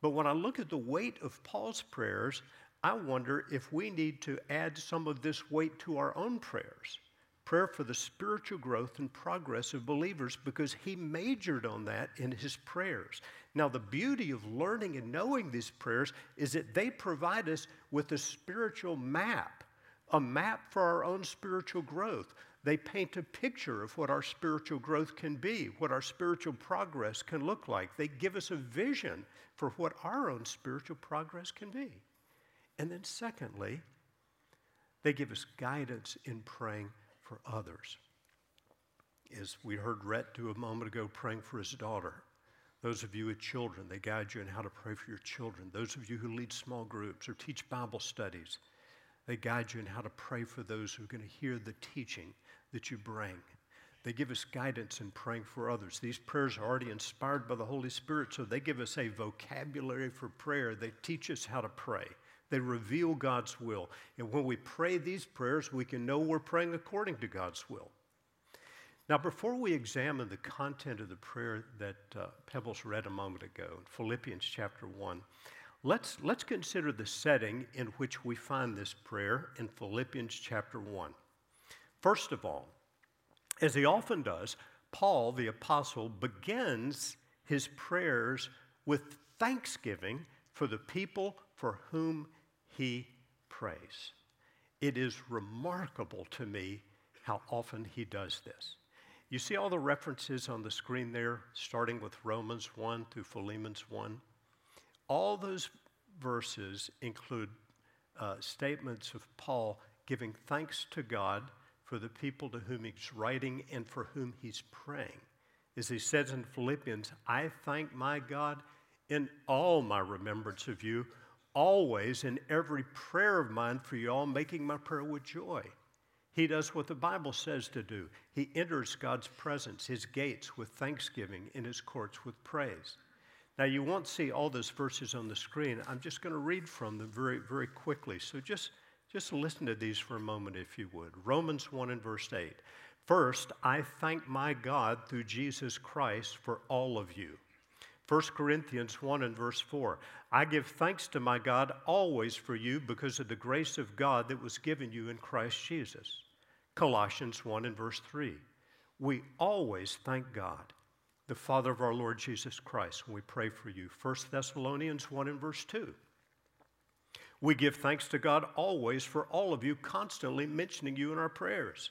But 0.00 0.10
when 0.10 0.26
I 0.26 0.32
look 0.32 0.58
at 0.58 0.70
the 0.70 0.78
weight 0.78 1.18
of 1.22 1.42
Paul's 1.44 1.82
prayers, 1.82 2.42
I 2.82 2.94
wonder 2.94 3.44
if 3.52 3.72
we 3.72 3.90
need 3.90 4.22
to 4.22 4.38
add 4.48 4.76
some 4.78 5.06
of 5.06 5.20
this 5.20 5.50
weight 5.50 5.78
to 5.80 5.98
our 5.98 6.16
own 6.16 6.38
prayers. 6.38 6.98
Prayer 7.44 7.66
for 7.66 7.84
the 7.84 7.94
spiritual 7.94 8.58
growth 8.58 8.98
and 8.98 9.12
progress 9.12 9.74
of 9.74 9.84
believers 9.84 10.38
because 10.44 10.76
he 10.84 10.94
majored 10.94 11.66
on 11.66 11.84
that 11.84 12.10
in 12.16 12.30
his 12.30 12.56
prayers. 12.64 13.20
Now, 13.54 13.68
the 13.68 13.80
beauty 13.80 14.30
of 14.30 14.46
learning 14.46 14.96
and 14.96 15.10
knowing 15.10 15.50
these 15.50 15.70
prayers 15.70 16.12
is 16.36 16.52
that 16.52 16.72
they 16.72 16.88
provide 16.90 17.48
us 17.48 17.66
with 17.90 18.12
a 18.12 18.18
spiritual 18.18 18.96
map, 18.96 19.64
a 20.12 20.20
map 20.20 20.72
for 20.72 20.82
our 20.82 21.04
own 21.04 21.24
spiritual 21.24 21.82
growth. 21.82 22.32
They 22.64 22.76
paint 22.76 23.16
a 23.16 23.22
picture 23.22 23.82
of 23.82 23.96
what 23.98 24.08
our 24.08 24.22
spiritual 24.22 24.78
growth 24.78 25.16
can 25.16 25.34
be, 25.34 25.66
what 25.78 25.90
our 25.90 26.00
spiritual 26.00 26.52
progress 26.54 27.22
can 27.22 27.44
look 27.44 27.66
like. 27.66 27.96
They 27.96 28.08
give 28.08 28.36
us 28.36 28.52
a 28.52 28.56
vision 28.56 29.26
for 29.56 29.70
what 29.70 29.94
our 30.04 30.30
own 30.30 30.44
spiritual 30.44 30.96
progress 31.00 31.50
can 31.50 31.70
be. 31.70 31.90
And 32.78 32.90
then, 32.90 33.04
secondly, 33.04 33.82
they 35.02 35.12
give 35.12 35.32
us 35.32 35.44
guidance 35.56 36.16
in 36.24 36.40
praying 36.40 36.90
for 37.32 37.56
others. 37.56 37.96
As 39.40 39.56
we 39.64 39.76
heard 39.76 40.04
Rhett 40.04 40.34
do 40.34 40.50
a 40.50 40.58
moment 40.58 40.92
ago, 40.92 41.08
praying 41.12 41.40
for 41.40 41.58
his 41.58 41.70
daughter. 41.70 42.12
Those 42.82 43.02
of 43.02 43.14
you 43.14 43.26
with 43.26 43.38
children, 43.38 43.86
they 43.88 43.98
guide 43.98 44.34
you 44.34 44.42
in 44.42 44.46
how 44.48 44.60
to 44.60 44.68
pray 44.68 44.94
for 44.94 45.10
your 45.10 45.20
children. 45.20 45.70
Those 45.72 45.96
of 45.96 46.10
you 46.10 46.18
who 46.18 46.36
lead 46.36 46.52
small 46.52 46.84
groups 46.84 47.28
or 47.28 47.34
teach 47.34 47.68
Bible 47.70 48.00
studies, 48.00 48.58
they 49.26 49.36
guide 49.36 49.72
you 49.72 49.80
in 49.80 49.86
how 49.86 50.02
to 50.02 50.10
pray 50.10 50.44
for 50.44 50.62
those 50.62 50.92
who 50.92 51.04
are 51.04 51.06
going 51.06 51.22
to 51.22 51.26
hear 51.40 51.58
the 51.58 51.74
teaching 51.94 52.34
that 52.72 52.90
you 52.90 52.98
bring. 52.98 53.36
They 54.04 54.12
give 54.12 54.30
us 54.30 54.44
guidance 54.44 55.00
in 55.00 55.10
praying 55.12 55.44
for 55.44 55.70
others. 55.70 56.00
These 56.00 56.18
prayers 56.18 56.58
are 56.58 56.64
already 56.64 56.90
inspired 56.90 57.48
by 57.48 57.54
the 57.54 57.64
Holy 57.64 57.88
Spirit, 57.88 58.34
so 58.34 58.44
they 58.44 58.60
give 58.60 58.80
us 58.80 58.98
a 58.98 59.08
vocabulary 59.08 60.10
for 60.10 60.28
prayer. 60.28 60.74
They 60.74 60.92
teach 61.02 61.30
us 61.30 61.46
how 61.46 61.62
to 61.62 61.68
pray. 61.68 62.06
They 62.52 62.60
reveal 62.60 63.14
God's 63.14 63.58
will. 63.62 63.88
And 64.18 64.30
when 64.30 64.44
we 64.44 64.56
pray 64.56 64.98
these 64.98 65.24
prayers, 65.24 65.72
we 65.72 65.86
can 65.86 66.04
know 66.04 66.18
we're 66.18 66.38
praying 66.38 66.74
according 66.74 67.16
to 67.16 67.26
God's 67.26 67.64
will. 67.70 67.90
Now, 69.08 69.16
before 69.16 69.56
we 69.56 69.72
examine 69.72 70.28
the 70.28 70.36
content 70.36 71.00
of 71.00 71.08
the 71.08 71.16
prayer 71.16 71.64
that 71.78 71.96
uh, 72.14 72.26
Pebbles 72.44 72.84
read 72.84 73.06
a 73.06 73.10
moment 73.10 73.42
ago, 73.42 73.78
in 73.78 73.84
Philippians 73.86 74.44
chapter 74.44 74.86
1, 74.86 75.22
let's, 75.82 76.18
let's 76.22 76.44
consider 76.44 76.92
the 76.92 77.06
setting 77.06 77.64
in 77.72 77.86
which 77.96 78.22
we 78.22 78.34
find 78.34 78.76
this 78.76 78.94
prayer 79.02 79.48
in 79.58 79.66
Philippians 79.66 80.34
chapter 80.34 80.78
1. 80.78 81.14
First 82.02 82.32
of 82.32 82.44
all, 82.44 82.68
as 83.62 83.74
he 83.74 83.86
often 83.86 84.20
does, 84.20 84.58
Paul, 84.90 85.32
the 85.32 85.46
apostle, 85.46 86.10
begins 86.10 87.16
his 87.46 87.70
prayers 87.76 88.50
with 88.84 89.16
thanksgiving 89.38 90.26
for 90.52 90.66
the 90.66 90.76
people 90.76 91.38
for 91.54 91.78
whom 91.90 92.26
he 92.76 93.06
prays. 93.48 94.12
It 94.80 94.98
is 94.98 95.16
remarkable 95.28 96.26
to 96.32 96.46
me 96.46 96.82
how 97.22 97.40
often 97.50 97.84
he 97.84 98.04
does 98.04 98.40
this. 98.44 98.76
You 99.30 99.38
see 99.38 99.56
all 99.56 99.70
the 99.70 99.78
references 99.78 100.48
on 100.48 100.62
the 100.62 100.70
screen 100.70 101.12
there, 101.12 101.40
starting 101.54 102.00
with 102.00 102.16
Romans 102.24 102.70
1 102.76 103.06
through 103.10 103.22
Philemons 103.22 103.84
1? 103.88 104.20
All 105.08 105.36
those 105.36 105.70
verses 106.20 106.90
include 107.00 107.48
uh, 108.20 108.34
statements 108.40 109.14
of 109.14 109.26
Paul 109.36 109.80
giving 110.06 110.34
thanks 110.46 110.86
to 110.90 111.02
God 111.02 111.44
for 111.84 111.98
the 111.98 112.08
people 112.08 112.48
to 112.50 112.58
whom 112.58 112.84
he's 112.84 113.12
writing 113.14 113.64
and 113.72 113.86
for 113.86 114.08
whom 114.12 114.34
he's 114.42 114.62
praying. 114.70 115.20
As 115.76 115.88
he 115.88 115.98
says 115.98 116.32
in 116.32 116.44
Philippians, 116.44 117.12
I 117.26 117.50
thank 117.64 117.94
my 117.94 118.18
God 118.18 118.62
in 119.08 119.28
all 119.46 119.82
my 119.82 120.00
remembrance 120.00 120.68
of 120.68 120.82
you 120.82 121.06
always 121.54 122.24
in 122.24 122.38
every 122.48 122.84
prayer 122.94 123.38
of 123.38 123.50
mine 123.50 123.78
for 123.78 123.96
you 123.96 124.10
all, 124.10 124.26
making 124.26 124.64
my 124.64 124.76
prayer 124.76 125.04
with 125.04 125.24
joy. 125.24 125.62
He 126.32 126.46
does 126.46 126.74
what 126.74 126.86
the 126.86 126.94
Bible 126.94 127.32
says 127.32 127.68
to 127.68 127.82
do. 127.82 128.08
He 128.32 128.50
enters 128.54 128.94
God's 128.94 129.28
presence, 129.28 129.86
his 129.86 130.06
gates 130.06 130.56
with 130.56 130.70
thanksgiving, 130.70 131.50
in 131.54 131.64
his 131.64 131.80
courts 131.80 132.24
with 132.24 132.42
praise. 132.42 132.96
Now, 133.58 133.64
you 133.64 133.82
won't 133.82 134.08
see 134.08 134.32
all 134.32 134.48
those 134.48 134.70
verses 134.70 135.14
on 135.14 135.28
the 135.28 135.36
screen. 135.36 135.82
I'm 135.86 136.00
just 136.00 136.22
going 136.22 136.32
to 136.32 136.38
read 136.38 136.66
from 136.66 136.96
them 136.96 137.10
very, 137.10 137.38
very 137.38 137.66
quickly. 137.66 138.18
So 138.18 138.40
just, 138.40 138.70
just 139.12 139.32
listen 139.32 139.66
to 139.66 139.74
these 139.74 139.98
for 139.98 140.16
a 140.16 140.20
moment, 140.20 140.56
if 140.56 140.78
you 140.78 140.88
would. 140.94 141.12
Romans 141.24 141.70
1 141.70 141.90
and 141.90 142.02
verse 142.02 142.30
8. 142.32 142.54
First, 143.06 143.52
I 143.62 143.82
thank 144.00 144.26
my 144.26 144.54
God 144.54 144.98
through 145.06 145.24
Jesus 145.24 145.76
Christ 145.76 146.38
for 146.38 146.60
all 146.68 146.98
of 146.98 147.16
you 147.16 147.36
1 148.08 148.20
Corinthians 148.36 149.00
1 149.00 149.22
and 149.22 149.36
verse 149.36 149.60
4 149.60 149.98
I 150.30 150.44
give 150.44 150.66
thanks 150.66 151.08
to 151.08 151.20
my 151.20 151.38
God 151.38 151.72
always 151.86 152.34
for 152.34 152.56
you 152.56 152.80
because 152.80 153.20
of 153.20 153.28
the 153.28 153.36
grace 153.36 153.78
of 153.78 153.96
God 153.96 154.28
that 154.28 154.42
was 154.42 154.58
given 154.58 154.90
you 154.90 155.08
in 155.08 155.18
Christ 155.18 155.64
Jesus. 155.64 156.22
Colossians 156.74 157.44
1 157.44 157.64
and 157.64 157.76
verse 157.76 158.00
3 158.10 158.34
We 158.98 159.22
always 159.38 159.98
thank 160.04 160.32
God, 160.32 160.72
the 161.28 161.34
Father 161.34 161.70
of 161.70 161.80
our 161.80 161.94
Lord 161.94 162.18
Jesus 162.18 162.58
Christ, 162.58 163.06
when 163.06 163.14
we 163.14 163.20
pray 163.22 163.50
for 163.50 163.70
you. 163.70 163.88
1 164.00 164.14
Thessalonians 164.30 165.10
1 165.10 165.28
and 165.28 165.40
verse 165.40 165.64
2 165.64 165.94
we 167.42 167.56
give 167.56 167.74
thanks 167.74 168.06
to 168.08 168.20
God 168.20 168.46
always 168.54 169.02
for 169.02 169.26
all 169.26 169.52
of 169.52 169.64
you, 169.64 169.74
constantly 169.74 170.46
mentioning 170.46 170.96
you 170.96 171.12
in 171.12 171.18
our 171.18 171.28
prayers. 171.28 171.90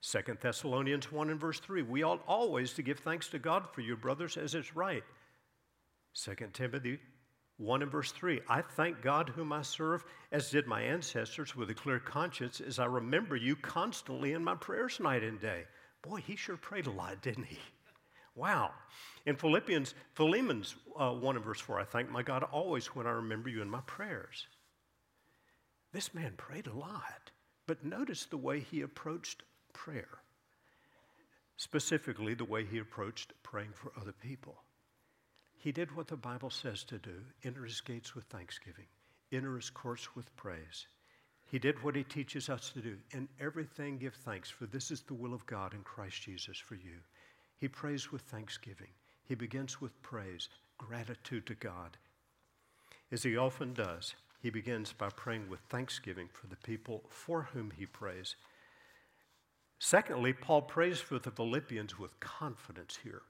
2 0.00 0.38
Thessalonians 0.40 1.10
1 1.10 1.30
and 1.30 1.40
verse 1.40 1.58
3. 1.58 1.82
We 1.82 2.04
ought 2.04 2.22
always 2.28 2.72
to 2.74 2.82
give 2.82 3.00
thanks 3.00 3.28
to 3.30 3.40
God 3.40 3.66
for 3.72 3.80
you, 3.80 3.96
brothers, 3.96 4.36
as 4.36 4.54
is 4.54 4.76
right. 4.76 5.02
2 6.16 6.34
Timothy 6.54 6.98
1 7.58 7.82
and 7.82 7.92
verse 7.92 8.10
3 8.10 8.40
I 8.48 8.62
thank 8.62 9.02
God 9.02 9.28
whom 9.28 9.52
I 9.52 9.62
serve, 9.62 10.04
as 10.32 10.50
did 10.50 10.66
my 10.66 10.80
ancestors, 10.80 11.54
with 11.54 11.70
a 11.70 11.74
clear 11.74 11.98
conscience, 11.98 12.60
as 12.60 12.78
I 12.78 12.86
remember 12.86 13.36
you 13.36 13.54
constantly 13.54 14.32
in 14.32 14.42
my 14.42 14.54
prayers 14.54 14.98
night 14.98 15.22
and 15.22 15.40
day. 15.40 15.64
Boy, 16.02 16.20
he 16.20 16.36
sure 16.36 16.56
prayed 16.56 16.86
a 16.86 16.90
lot, 16.90 17.20
didn't 17.22 17.44
he? 17.44 17.58
Wow. 18.34 18.70
In 19.24 19.36
Philippians, 19.36 19.94
Philemon's 20.14 20.74
uh, 20.98 21.12
1 21.12 21.36
and 21.36 21.44
verse 21.44 21.60
4, 21.60 21.80
I 21.80 21.84
thank 21.84 22.10
my 22.10 22.22
God 22.22 22.42
always 22.44 22.86
when 22.88 23.06
I 23.06 23.10
remember 23.10 23.48
you 23.48 23.62
in 23.62 23.70
my 23.70 23.80
prayers. 23.86 24.46
This 25.92 26.14
man 26.14 26.34
prayed 26.36 26.66
a 26.66 26.74
lot, 26.74 27.30
but 27.66 27.84
notice 27.84 28.26
the 28.26 28.36
way 28.36 28.60
he 28.60 28.82
approached 28.82 29.42
prayer, 29.72 30.18
specifically 31.56 32.34
the 32.34 32.44
way 32.44 32.64
he 32.64 32.78
approached 32.78 33.32
praying 33.42 33.72
for 33.74 33.92
other 33.98 34.12
people. 34.12 34.56
He 35.58 35.72
did 35.72 35.94
what 35.96 36.06
the 36.06 36.16
Bible 36.16 36.50
says 36.50 36.84
to 36.84 36.98
do 36.98 37.24
enter 37.42 37.64
his 37.64 37.80
gates 37.80 38.14
with 38.14 38.24
thanksgiving, 38.24 38.86
enter 39.32 39.56
his 39.56 39.70
courts 39.70 40.14
with 40.14 40.34
praise. 40.36 40.86
He 41.50 41.58
did 41.58 41.82
what 41.82 41.94
he 41.94 42.02
teaches 42.02 42.48
us 42.48 42.70
to 42.70 42.80
do. 42.80 42.96
In 43.12 43.28
everything, 43.40 43.98
give 43.98 44.14
thanks, 44.14 44.50
for 44.50 44.66
this 44.66 44.90
is 44.90 45.02
the 45.02 45.14
will 45.14 45.32
of 45.32 45.46
God 45.46 45.74
in 45.74 45.82
Christ 45.82 46.22
Jesus 46.22 46.58
for 46.58 46.74
you. 46.74 46.98
He 47.58 47.68
prays 47.68 48.10
with 48.10 48.22
thanksgiving. 48.22 48.90
He 49.24 49.34
begins 49.34 49.80
with 49.80 50.00
praise, 50.02 50.48
gratitude 50.76 51.46
to 51.46 51.54
God. 51.54 51.96
As 53.12 53.22
he 53.22 53.36
often 53.36 53.74
does, 53.74 54.14
he 54.40 54.50
begins 54.50 54.92
by 54.92 55.08
praying 55.10 55.48
with 55.48 55.60
thanksgiving 55.68 56.28
for 56.32 56.48
the 56.48 56.56
people 56.56 57.04
for 57.08 57.42
whom 57.52 57.72
he 57.76 57.86
prays. 57.86 58.36
Secondly, 59.78 60.32
Paul 60.32 60.62
prays 60.62 61.00
for 61.00 61.18
the 61.18 61.30
Philippians 61.30 61.98
with 61.98 62.18
confidence 62.18 62.98
here 63.02 63.22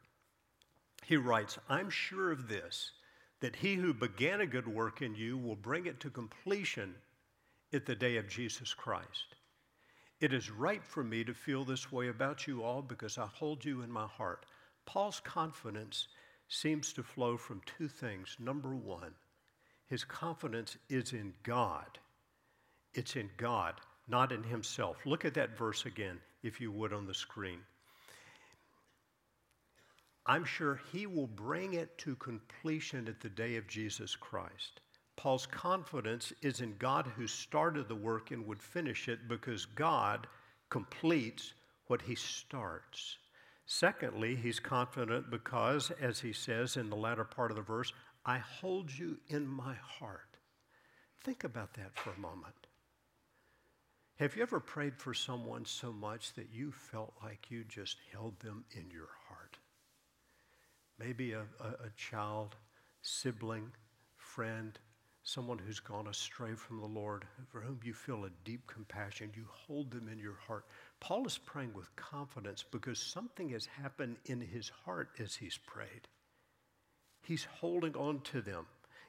he 1.04 1.16
writes, 1.16 1.58
I'm 1.68 1.90
sure 1.90 2.32
of 2.32 2.48
this, 2.48 2.92
that 3.40 3.56
he 3.56 3.74
who 3.74 3.92
began 3.92 4.40
a 4.40 4.46
good 4.46 4.66
work 4.66 5.02
in 5.02 5.14
you 5.14 5.36
will 5.36 5.56
bring 5.56 5.86
it 5.86 6.00
to 6.00 6.10
completion 6.10 6.94
at 7.72 7.86
the 7.86 7.94
day 7.94 8.16
of 8.16 8.28
Jesus 8.28 8.72
Christ. 8.74 9.34
It 10.20 10.32
is 10.32 10.50
right 10.50 10.82
for 10.82 11.04
me 11.04 11.24
to 11.24 11.34
feel 11.34 11.64
this 11.64 11.92
way 11.92 12.08
about 12.08 12.46
you 12.46 12.62
all 12.62 12.80
because 12.80 13.18
I 13.18 13.26
hold 13.26 13.64
you 13.64 13.82
in 13.82 13.90
my 13.90 14.06
heart. 14.06 14.46
Paul's 14.86 15.20
confidence 15.20 16.08
seems 16.48 16.92
to 16.94 17.02
flow 17.02 17.36
from 17.36 17.60
two 17.66 17.88
things. 17.88 18.36
Number 18.38 18.74
one, 18.74 19.12
his 19.86 20.04
confidence 20.04 20.76
is 20.88 21.12
in 21.12 21.34
God. 21.42 21.98
It's 22.94 23.14
in 23.14 23.30
God, 23.36 23.74
not 24.08 24.32
in 24.32 24.42
himself. 24.42 24.96
Look 25.04 25.24
at 25.24 25.34
that 25.34 25.58
verse 25.58 25.84
again, 25.84 26.18
if 26.42 26.60
you 26.60 26.72
would, 26.72 26.92
on 26.92 27.06
the 27.06 27.14
screen. 27.14 27.60
I'm 30.26 30.45
sure 30.45 30.80
he 30.92 31.06
will 31.06 31.28
bring 31.28 31.75
it 31.75 31.97
to 31.99 32.16
completion 32.16 33.06
at 33.06 33.21
the 33.21 33.28
day 33.28 33.56
of 33.56 33.68
Jesus 33.68 34.16
Christ. 34.16 34.80
Paul's 35.16 35.47
confidence 35.47 36.33
is 36.42 36.61
in 36.61 36.75
God 36.78 37.06
who 37.16 37.26
started 37.26 37.88
the 37.88 37.95
work 37.95 38.33
and 38.33 38.47
would 38.47 38.62
finish 38.62 39.09
it 39.09 39.28
because 39.28 39.64
God 39.64 40.26
completes 40.68 41.54
what 41.87 42.02
he 42.02 42.14
starts. 42.14 43.18
Secondly, 43.66 44.37
he's 44.37 44.61
confident 44.61 45.30
because, 45.30 45.90
as 46.00 46.21
he 46.21 46.33
says 46.33 46.76
in 46.76 46.90
the 46.90 46.97
latter 46.97 47.25
part 47.25 47.50
of 47.50 47.56
the 47.56 47.62
verse, 47.62 47.92
I 48.25 48.38
hold 48.38 48.97
you 48.97 49.18
in 49.28 49.47
my 49.47 49.75
heart. 49.75 50.37
Think 51.25 51.45
about 51.45 51.75
that 51.75 51.97
for 51.97 52.11
a 52.11 52.21
moment. 52.21 52.54
Have 54.16 54.37
you 54.37 54.42
ever 54.42 54.61
prayed 54.61 54.97
for 54.97 55.14
someone 55.14 55.64
so 55.64 55.92
much 55.92 56.33
that 56.35 56.49
you 56.52 56.73
felt 56.73 57.14
like 57.23 57.50
you 57.50 57.64
just 57.64 57.97
held 58.12 58.38
them 58.40 58.64
in 58.73 58.90
your 58.90 59.06
heart? 59.06 59.15
Maybe 60.98 61.32
a, 61.32 61.40
a, 61.60 61.86
a 61.86 61.90
child, 61.96 62.56
sibling, 63.02 63.70
friend, 64.16 64.78
someone 65.22 65.58
who's 65.58 65.80
gone 65.80 66.06
astray 66.06 66.54
from 66.54 66.80
the 66.80 66.86
Lord, 66.86 67.24
for 67.48 67.60
whom 67.60 67.80
you 67.82 67.92
feel 67.92 68.24
a 68.24 68.30
deep 68.44 68.66
compassion. 68.66 69.32
You 69.34 69.44
hold 69.50 69.90
them 69.90 70.08
in 70.08 70.18
your 70.18 70.38
heart. 70.46 70.64
Paul 71.00 71.26
is 71.26 71.36
praying 71.36 71.74
with 71.74 71.94
confidence 71.96 72.64
because 72.70 72.98
something 72.98 73.48
has 73.50 73.66
happened 73.66 74.16
in 74.26 74.40
his 74.40 74.70
heart 74.84 75.10
as 75.18 75.34
he's 75.34 75.58
prayed. 75.58 76.08
He's 77.22 77.44
holding 77.44 77.96
on 77.96 78.20
to 78.20 78.40
them. 78.40 78.66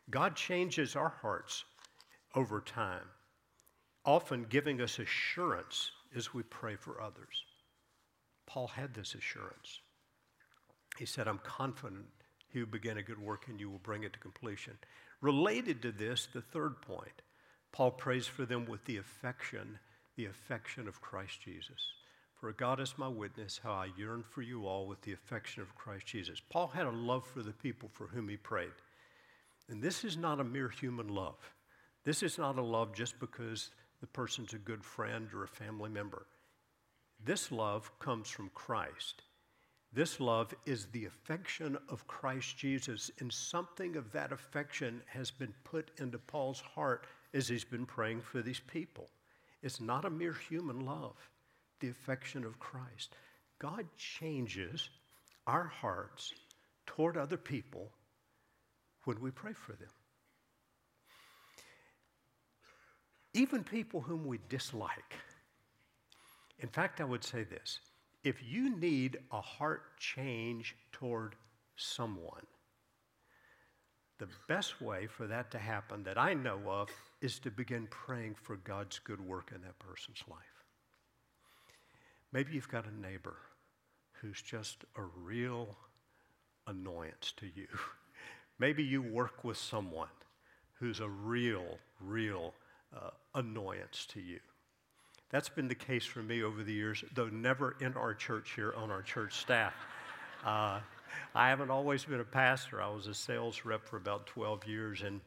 God 0.09 0.35
changes 0.35 0.95
our 0.95 1.13
hearts 1.21 1.65
over 2.33 2.61
time, 2.61 3.09
often 4.05 4.45
giving 4.49 4.81
us 4.81 4.99
assurance 4.99 5.91
as 6.15 6.33
we 6.33 6.43
pray 6.43 6.75
for 6.75 6.99
others. 7.01 7.45
Paul 8.47 8.67
had 8.67 8.93
this 8.93 9.13
assurance. 9.13 9.81
He 10.97 11.05
said, 11.05 11.27
I'm 11.27 11.39
confident 11.39 12.05
he 12.47 12.59
who 12.59 12.65
began 12.65 12.97
a 12.97 13.03
good 13.03 13.21
work 13.21 13.47
and 13.47 13.59
you 13.59 13.69
will 13.69 13.79
bring 13.79 14.03
it 14.03 14.13
to 14.13 14.19
completion. 14.19 14.73
Related 15.21 15.81
to 15.81 15.91
this, 15.91 16.27
the 16.31 16.41
third 16.41 16.81
point, 16.81 17.21
Paul 17.71 17.91
prays 17.91 18.27
for 18.27 18.45
them 18.45 18.65
with 18.65 18.85
the 18.85 18.97
affection, 18.97 19.79
the 20.15 20.25
affection 20.25 20.87
of 20.87 21.01
Christ 21.01 21.41
Jesus. 21.41 21.91
For 22.39 22.51
God 22.53 22.79
is 22.79 22.93
my 22.97 23.07
witness 23.07 23.59
how 23.63 23.73
I 23.73 23.89
yearn 23.97 24.23
for 24.23 24.41
you 24.41 24.67
all 24.67 24.87
with 24.87 25.01
the 25.01 25.13
affection 25.13 25.61
of 25.61 25.75
Christ 25.75 26.05
Jesus. 26.05 26.39
Paul 26.39 26.67
had 26.67 26.85
a 26.85 26.91
love 26.91 27.25
for 27.25 27.41
the 27.41 27.51
people 27.51 27.89
for 27.91 28.07
whom 28.07 28.29
he 28.29 28.37
prayed. 28.37 28.71
And 29.69 29.81
this 29.81 30.03
is 30.03 30.17
not 30.17 30.39
a 30.39 30.43
mere 30.43 30.69
human 30.69 31.07
love. 31.07 31.53
This 32.03 32.23
is 32.23 32.37
not 32.37 32.57
a 32.57 32.61
love 32.61 32.93
just 32.93 33.19
because 33.19 33.71
the 33.99 34.07
person's 34.07 34.53
a 34.53 34.59
good 34.59 34.83
friend 34.83 35.27
or 35.33 35.43
a 35.43 35.47
family 35.47 35.89
member. 35.89 36.27
This 37.23 37.51
love 37.51 37.91
comes 37.99 38.29
from 38.29 38.51
Christ. 38.53 39.23
This 39.93 40.19
love 40.19 40.53
is 40.65 40.87
the 40.87 41.05
affection 41.05 41.77
of 41.89 42.07
Christ 42.07 42.57
Jesus, 42.57 43.09
and 43.19 43.31
something 43.31 43.95
of 43.95 44.11
that 44.11 44.31
affection 44.31 45.01
has 45.07 45.31
been 45.31 45.53
put 45.63 45.91
into 45.97 46.19
Paul's 46.19 46.59
heart 46.59 47.07
as 47.33 47.47
he's 47.47 47.63
been 47.63 47.85
praying 47.85 48.21
for 48.21 48.41
these 48.41 48.59
people. 48.59 49.09
It's 49.63 49.81
not 49.81 50.05
a 50.05 50.09
mere 50.09 50.33
human 50.33 50.81
love 50.81 51.15
the 51.79 51.89
affection 51.89 52.43
of 52.43 52.59
Christ. 52.59 53.15
God 53.59 53.85
changes 53.97 54.89
our 55.45 55.65
hearts 55.65 56.33
toward 56.85 57.17
other 57.17 57.37
people 57.37 57.91
when 59.05 59.21
we 59.21 59.31
pray 59.31 59.53
for 59.53 59.73
them. 59.73 59.89
Even 63.33 63.63
people 63.63 64.01
whom 64.01 64.25
we 64.25 64.39
dislike. 64.49 65.15
In 66.59 66.67
fact, 66.67 66.99
I 66.99 67.03
would 67.03 67.23
say 67.23 67.43
this 67.43 67.79
if 68.23 68.43
you 68.43 68.75
need 68.77 69.17
a 69.31 69.41
heart 69.41 69.97
change 69.99 70.75
toward 70.91 71.35
someone, 71.75 72.45
the 74.19 74.27
best 74.47 74.81
way 74.81 75.07
for 75.07 75.27
that 75.27 75.51
to 75.51 75.59
happen 75.59 76.03
that 76.03 76.17
I 76.17 76.33
know 76.33 76.59
of 76.67 76.89
is 77.21 77.39
to 77.39 77.51
begin 77.51 77.87
praying 77.89 78.35
for 78.35 78.55
God's 78.57 78.99
good 78.99 79.21
work 79.21 79.51
in 79.53 79.61
that 79.61 79.77
person's 79.79 80.23
life. 80.27 80.39
Maybe 82.33 82.53
you've 82.53 82.69
got 82.69 82.87
a 82.87 83.01
neighbor 83.01 83.37
who's 84.13 84.41
just 84.41 84.83
a 84.95 85.03
real 85.03 85.75
annoyance 86.65 87.33
to 87.37 87.45
you. 87.45 87.67
Maybe 88.59 88.83
you 88.83 89.01
work 89.01 89.43
with 89.43 89.57
someone 89.57 90.09
who's 90.79 90.99
a 90.99 91.09
real, 91.09 91.77
real 91.99 92.53
uh, 92.95 93.11
annoyance 93.35 94.05
to 94.13 94.19
you. 94.19 94.39
That's 95.29 95.49
been 95.49 95.67
the 95.67 95.75
case 95.75 96.05
for 96.05 96.23
me 96.23 96.41
over 96.43 96.63
the 96.63 96.73
years, 96.73 97.03
though 97.13 97.27
never 97.27 97.75
in 97.81 97.93
our 97.95 98.13
church 98.13 98.53
here 98.55 98.73
on 98.77 98.91
our 98.91 99.01
church 99.01 99.33
staff. 99.33 99.73
Uh, 100.45 100.79
I 101.35 101.49
haven't 101.49 101.69
always 101.69 102.05
been 102.05 102.21
a 102.21 102.25
pastor. 102.25 102.81
I 102.81 102.87
was 102.89 103.07
a 103.07 103.13
sales 103.13 103.65
rep 103.65 103.85
for 103.85 103.97
about 103.97 104.27
12 104.27 104.65
years, 104.65 105.01
and 105.01 105.19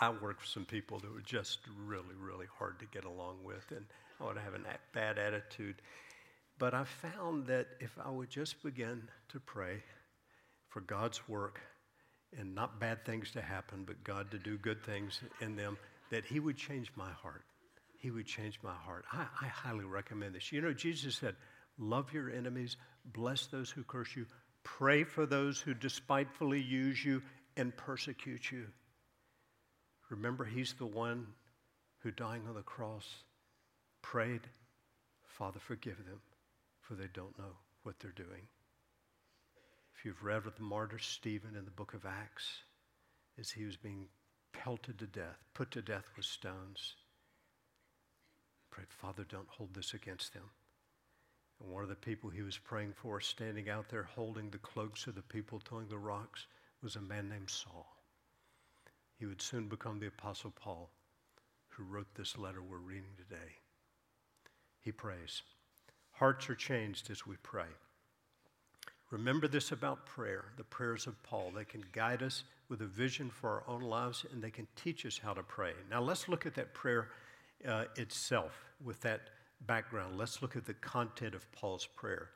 I 0.00 0.10
worked 0.10 0.42
with 0.42 0.50
some 0.50 0.66
people 0.66 0.98
that 0.98 1.12
were 1.12 1.22
just 1.22 1.60
really, 1.86 2.14
really 2.20 2.46
hard 2.58 2.78
to 2.80 2.86
get 2.86 3.04
along 3.04 3.38
with, 3.42 3.64
and 3.70 3.86
I 4.20 4.24
would 4.24 4.36
have 4.36 4.54
a 4.54 4.60
bad 4.92 5.18
attitude. 5.18 5.76
But 6.58 6.74
I 6.74 6.84
found 6.84 7.46
that 7.46 7.68
if 7.80 7.96
I 8.02 8.10
would 8.10 8.28
just 8.30 8.62
begin 8.62 9.08
to 9.30 9.40
pray 9.40 9.82
for 10.68 10.80
God's 10.82 11.26
work 11.26 11.60
and 12.38 12.54
not 12.54 12.78
bad 12.78 13.04
things 13.06 13.30
to 13.30 13.40
happen, 13.40 13.84
but 13.86 14.02
God 14.04 14.30
to 14.30 14.38
do 14.38 14.58
good 14.58 14.82
things 14.84 15.20
in 15.40 15.56
them, 15.56 15.78
that 16.10 16.26
He 16.26 16.40
would 16.40 16.56
change 16.58 16.90
my 16.96 17.10
heart. 17.10 17.44
He 18.06 18.12
would 18.12 18.26
change 18.26 18.60
my 18.62 18.72
heart. 18.72 19.04
I, 19.12 19.26
I 19.42 19.48
highly 19.48 19.84
recommend 19.84 20.36
this. 20.36 20.52
You 20.52 20.60
know, 20.60 20.72
Jesus 20.72 21.16
said, 21.16 21.34
Love 21.76 22.12
your 22.12 22.30
enemies, 22.30 22.76
bless 23.04 23.46
those 23.46 23.68
who 23.68 23.82
curse 23.82 24.14
you, 24.14 24.26
pray 24.62 25.02
for 25.02 25.26
those 25.26 25.58
who 25.58 25.74
despitefully 25.74 26.62
use 26.62 27.04
you 27.04 27.20
and 27.56 27.76
persecute 27.76 28.52
you. 28.52 28.66
Remember, 30.08 30.44
He's 30.44 30.72
the 30.74 30.86
one 30.86 31.26
who, 31.98 32.12
dying 32.12 32.42
on 32.48 32.54
the 32.54 32.62
cross, 32.62 33.12
prayed, 34.02 34.42
Father, 35.24 35.58
forgive 35.58 35.96
them 35.96 36.20
for 36.82 36.94
they 36.94 37.08
don't 37.12 37.36
know 37.36 37.56
what 37.82 37.98
they're 37.98 38.12
doing. 38.12 38.46
If 39.98 40.04
you've 40.04 40.22
read 40.22 40.44
with 40.44 40.54
the 40.54 40.62
martyr 40.62 41.00
Stephen 41.00 41.56
in 41.56 41.64
the 41.64 41.72
book 41.72 41.92
of 41.92 42.06
Acts, 42.06 42.46
as 43.36 43.50
he 43.50 43.64
was 43.64 43.76
being 43.76 44.06
pelted 44.52 45.00
to 45.00 45.06
death, 45.08 45.42
put 45.54 45.72
to 45.72 45.82
death 45.82 46.04
with 46.16 46.24
stones, 46.24 46.94
prayed, 48.70 48.90
Father, 48.90 49.24
don't 49.28 49.48
hold 49.48 49.74
this 49.74 49.94
against 49.94 50.32
them. 50.32 50.50
And 51.60 51.72
one 51.72 51.82
of 51.82 51.88
the 51.88 51.94
people 51.94 52.30
he 52.30 52.42
was 52.42 52.58
praying 52.58 52.92
for, 52.94 53.20
standing 53.20 53.68
out 53.68 53.88
there 53.88 54.02
holding 54.02 54.50
the 54.50 54.58
cloaks 54.58 55.06
of 55.06 55.14
the 55.14 55.22
people 55.22 55.60
throwing 55.60 55.88
the 55.88 55.98
rocks, 55.98 56.46
was 56.82 56.96
a 56.96 57.00
man 57.00 57.28
named 57.28 57.50
Saul. 57.50 57.86
He 59.18 59.26
would 59.26 59.40
soon 59.40 59.68
become 59.68 59.98
the 59.98 60.08
Apostle 60.08 60.52
Paul, 60.54 60.90
who 61.68 61.84
wrote 61.84 62.14
this 62.14 62.36
letter 62.36 62.62
we're 62.62 62.76
reading 62.78 63.16
today. 63.16 63.52
He 64.80 64.92
prays. 64.92 65.42
Hearts 66.12 66.48
are 66.50 66.54
changed 66.54 67.10
as 67.10 67.26
we 67.26 67.36
pray. 67.42 67.66
Remember 69.10 69.46
this 69.46 69.72
about 69.72 70.06
prayer, 70.06 70.46
the 70.56 70.64
prayers 70.64 71.06
of 71.06 71.22
Paul. 71.22 71.52
They 71.54 71.64
can 71.64 71.84
guide 71.92 72.22
us 72.22 72.44
with 72.68 72.82
a 72.82 72.86
vision 72.86 73.30
for 73.30 73.50
our 73.50 73.64
own 73.68 73.82
lives 73.82 74.26
and 74.32 74.42
they 74.42 74.50
can 74.50 74.66
teach 74.74 75.06
us 75.06 75.20
how 75.22 75.32
to 75.32 75.42
pray. 75.42 75.72
Now, 75.90 76.02
let's 76.02 76.28
look 76.28 76.44
at 76.44 76.54
that 76.56 76.74
prayer 76.74 77.08
uh, 77.66 77.84
itself 77.96 78.52
with 78.82 79.00
that 79.02 79.20
background. 79.66 80.18
Let's 80.18 80.42
look 80.42 80.56
at 80.56 80.66
the 80.66 80.74
content 80.74 81.34
of 81.34 81.50
Paul's 81.52 81.86
prayer. 81.86 82.28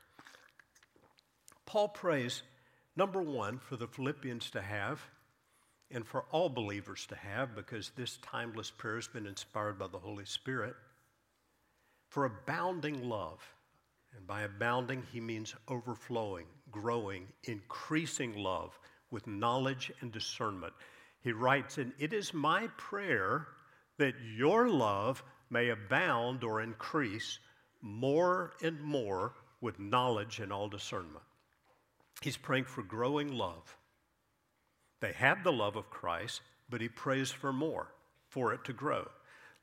Paul 1.66 1.88
prays, 1.88 2.42
number 2.96 3.22
one, 3.22 3.58
for 3.58 3.76
the 3.76 3.86
Philippians 3.86 4.50
to 4.50 4.62
have 4.62 5.00
and 5.90 6.06
for 6.06 6.24
all 6.30 6.48
believers 6.48 7.06
to 7.06 7.16
have, 7.16 7.54
because 7.54 7.90
this 7.96 8.18
timeless 8.22 8.70
prayer 8.70 8.96
has 8.96 9.08
been 9.08 9.26
inspired 9.26 9.78
by 9.78 9.88
the 9.88 9.98
Holy 9.98 10.24
Spirit, 10.24 10.74
for 12.08 12.24
abounding 12.24 13.08
love 13.08 13.40
and 14.16 14.26
by 14.26 14.42
abounding, 14.42 15.02
he 15.12 15.20
means 15.20 15.54
overflowing, 15.68 16.46
growing, 16.70 17.26
increasing 17.44 18.34
love 18.36 18.78
with 19.10 19.26
knowledge 19.26 19.92
and 20.00 20.10
discernment. 20.12 20.72
He 21.20 21.32
writes, 21.32 21.78
And 21.78 21.92
it 21.98 22.12
is 22.12 22.34
my 22.34 22.68
prayer 22.76 23.46
that 24.00 24.14
your 24.36 24.68
love 24.68 25.22
may 25.50 25.68
abound 25.68 26.42
or 26.42 26.60
increase 26.60 27.38
more 27.80 28.52
and 28.62 28.80
more 28.80 29.34
with 29.60 29.78
knowledge 29.78 30.40
and 30.40 30.52
all 30.52 30.68
discernment. 30.68 31.24
He's 32.22 32.36
praying 32.36 32.64
for 32.64 32.82
growing 32.82 33.32
love. 33.32 33.76
They 35.00 35.12
have 35.12 35.44
the 35.44 35.52
love 35.52 35.76
of 35.76 35.90
Christ, 35.90 36.40
but 36.68 36.80
he 36.80 36.88
prays 36.88 37.30
for 37.30 37.52
more, 37.52 37.92
for 38.28 38.52
it 38.52 38.64
to 38.64 38.72
grow. 38.72 39.08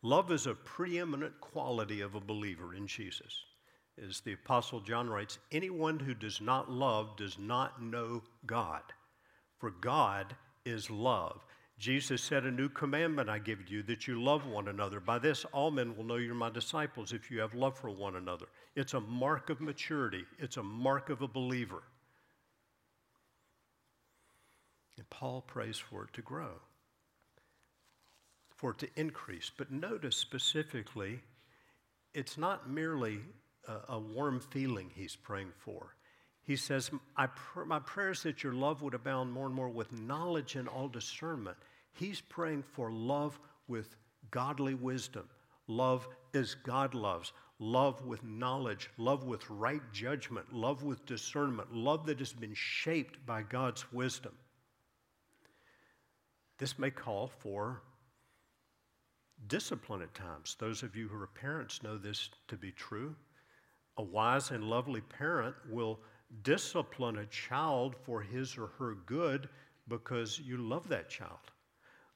Love 0.02 0.32
is 0.32 0.48
a 0.48 0.54
preeminent 0.54 1.42
quality 1.42 2.02
of 2.02 2.16
a 2.16 2.22
believer 2.22 2.74
in 2.74 2.88
Jesus 2.88 3.44
as 4.06 4.20
the 4.22 4.34
Apostle 4.34 4.80
John 4.80 5.10
writes, 5.10 5.40
anyone 5.52 6.00
who 6.00 6.14
does 6.14 6.40
not 6.40 6.70
love 6.70 7.16
does 7.18 7.40
not 7.40 7.82
know 7.82 8.22
God, 8.46 8.84
for 9.58 9.72
God 9.72 10.36
is 10.66 10.90
love. 10.92 11.44
Jesus 11.78 12.24
said, 12.24 12.44
A 12.44 12.52
new 12.52 12.70
commandment 12.70 13.30
I 13.30 13.38
give 13.38 13.70
you, 13.70 13.84
that 13.84 14.08
you 14.08 14.22
love 14.22 14.48
one 14.48 14.68
another. 14.68 15.00
By 15.00 15.20
this, 15.20 15.46
all 15.54 15.70
men 15.70 15.96
will 15.96 16.04
know 16.04 16.16
you're 16.16 16.34
my 16.34 16.50
disciples 16.50 17.14
if 17.14 17.30
you 17.30 17.40
have 17.40 17.54
love 17.54 17.78
for 17.78 17.92
one 17.92 18.16
another. 18.16 18.48
It's 18.76 18.96
a 18.96 19.00
mark 19.00 19.50
of 19.50 19.62
maturity, 19.62 20.26
it's 20.40 20.58
a 20.58 20.64
mark 20.64 21.10
of 21.10 21.22
a 21.22 21.28
believer. 21.28 21.84
And 24.98 25.08
Paul 25.12 25.42
prays 25.42 25.78
for 25.78 26.06
it 26.06 26.14
to 26.14 26.24
grow, 26.24 26.60
for 28.56 28.72
it 28.72 28.80
to 28.80 28.90
increase. 28.96 29.52
But 29.56 29.72
notice 29.72 30.18
specifically, 30.18 31.20
it's 32.16 32.40
not 32.40 32.68
merely 32.68 33.20
a, 33.68 33.94
a 33.94 34.00
warm 34.00 34.40
feeling 34.40 34.90
he's 34.96 35.16
praying 35.16 35.52
for. 35.60 35.94
He 36.42 36.56
says, 36.56 36.90
pr- 37.16 37.66
My 37.66 37.80
prayer 37.80 38.12
is 38.12 38.24
that 38.24 38.42
your 38.42 38.54
love 38.54 38.82
would 38.82 38.94
abound 38.94 39.32
more 39.32 39.46
and 39.46 39.54
more 39.54 39.70
with 39.70 39.92
knowledge 39.92 40.56
and 40.56 40.68
all 40.68 40.88
discernment. 40.88 41.58
He's 41.98 42.22
praying 42.22 42.64
for 42.64 42.92
love 42.92 43.40
with 43.68 43.96
godly 44.32 44.76
wisdom, 44.76 45.28
love 45.68 46.08
as 46.34 46.56
God 46.56 46.94
loves 46.94 47.34
love 47.60 48.06
with 48.06 48.24
knowledge, 48.24 48.90
love 48.98 49.24
with 49.24 49.50
right 49.50 49.82
judgment, 49.92 50.54
love 50.54 50.84
with 50.84 51.06
discernment, 51.06 51.74
love 51.74 52.06
that 52.06 52.20
has 52.20 52.34
been 52.34 52.54
shaped 52.54 53.26
by 53.26 53.42
God's 53.42 53.92
wisdom. 53.92 54.34
This 56.60 56.78
may 56.78 56.92
call 56.92 57.28
for 57.28 57.82
discipline 59.48 60.02
at 60.02 60.14
times. 60.14 60.56
Those 60.60 60.84
of 60.84 60.96
you 60.96 61.08
who 61.08 61.22
are 61.22 61.28
parents 61.28 61.84
know 61.84 61.98
this 61.98 62.30
to 62.48 62.56
be 62.56 62.72
true. 62.72 63.16
A 63.98 64.04
wise 64.04 64.52
and 64.52 64.64
lovely 64.64 65.02
parent 65.02 65.56
will 65.70 66.00
discipline 66.44 67.18
a 67.18 67.26
child 67.28 67.96
for 68.06 68.22
his 68.22 68.58
or 68.58 68.68
her 68.80 68.96
good 69.06 69.50
because 69.88 70.40
you 70.40 70.58
love 70.58 70.88
that 70.90 71.10
child. 71.10 71.52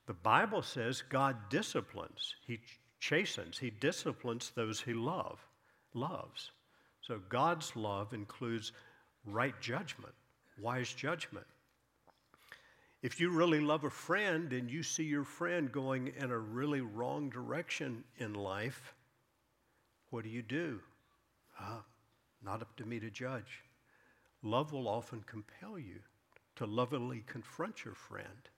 The 0.08 0.14
Bible 0.14 0.62
says 0.62 1.02
God 1.02 1.38
disciplines, 1.50 2.36
He 2.46 2.60
chastens, 3.00 3.58
He 3.58 3.70
disciplines 3.70 4.52
those 4.56 4.82
He 4.82 4.94
love, 4.94 5.46
loves. 5.94 6.52
So 7.02 7.20
God's 7.30 7.76
love 7.76 8.14
includes 8.14 8.72
right 9.26 9.60
judgment, 9.62 10.14
wise 10.60 10.94
judgment. 10.94 11.46
If 13.02 13.20
you 13.20 13.32
really 13.32 13.60
love 13.60 13.84
a 13.84 13.90
friend 13.90 14.54
and 14.54 14.70
you 14.70 14.84
see 14.84 15.04
your 15.04 15.24
friend 15.24 15.72
going 15.72 16.14
in 16.20 16.30
a 16.30 16.38
really 16.38 16.82
wrong 16.82 17.30
direction 17.30 18.04
in 18.20 18.36
life, 18.36 18.94
what 20.12 20.24
do 20.24 20.30
you 20.30 20.44
do? 20.44 20.80
Uh, 21.60 21.80
not 22.44 22.62
up 22.62 22.76
to 22.78 22.86
me 22.86 23.00
to 23.00 23.10
judge. 23.10 23.64
Love 24.44 24.72
will 24.72 24.88
often 24.88 25.24
compel 25.26 25.80
you 25.80 26.00
to 26.56 26.66
lovingly 26.66 27.24
confront 27.26 27.86
your 27.86 27.96
friend. 27.96 28.50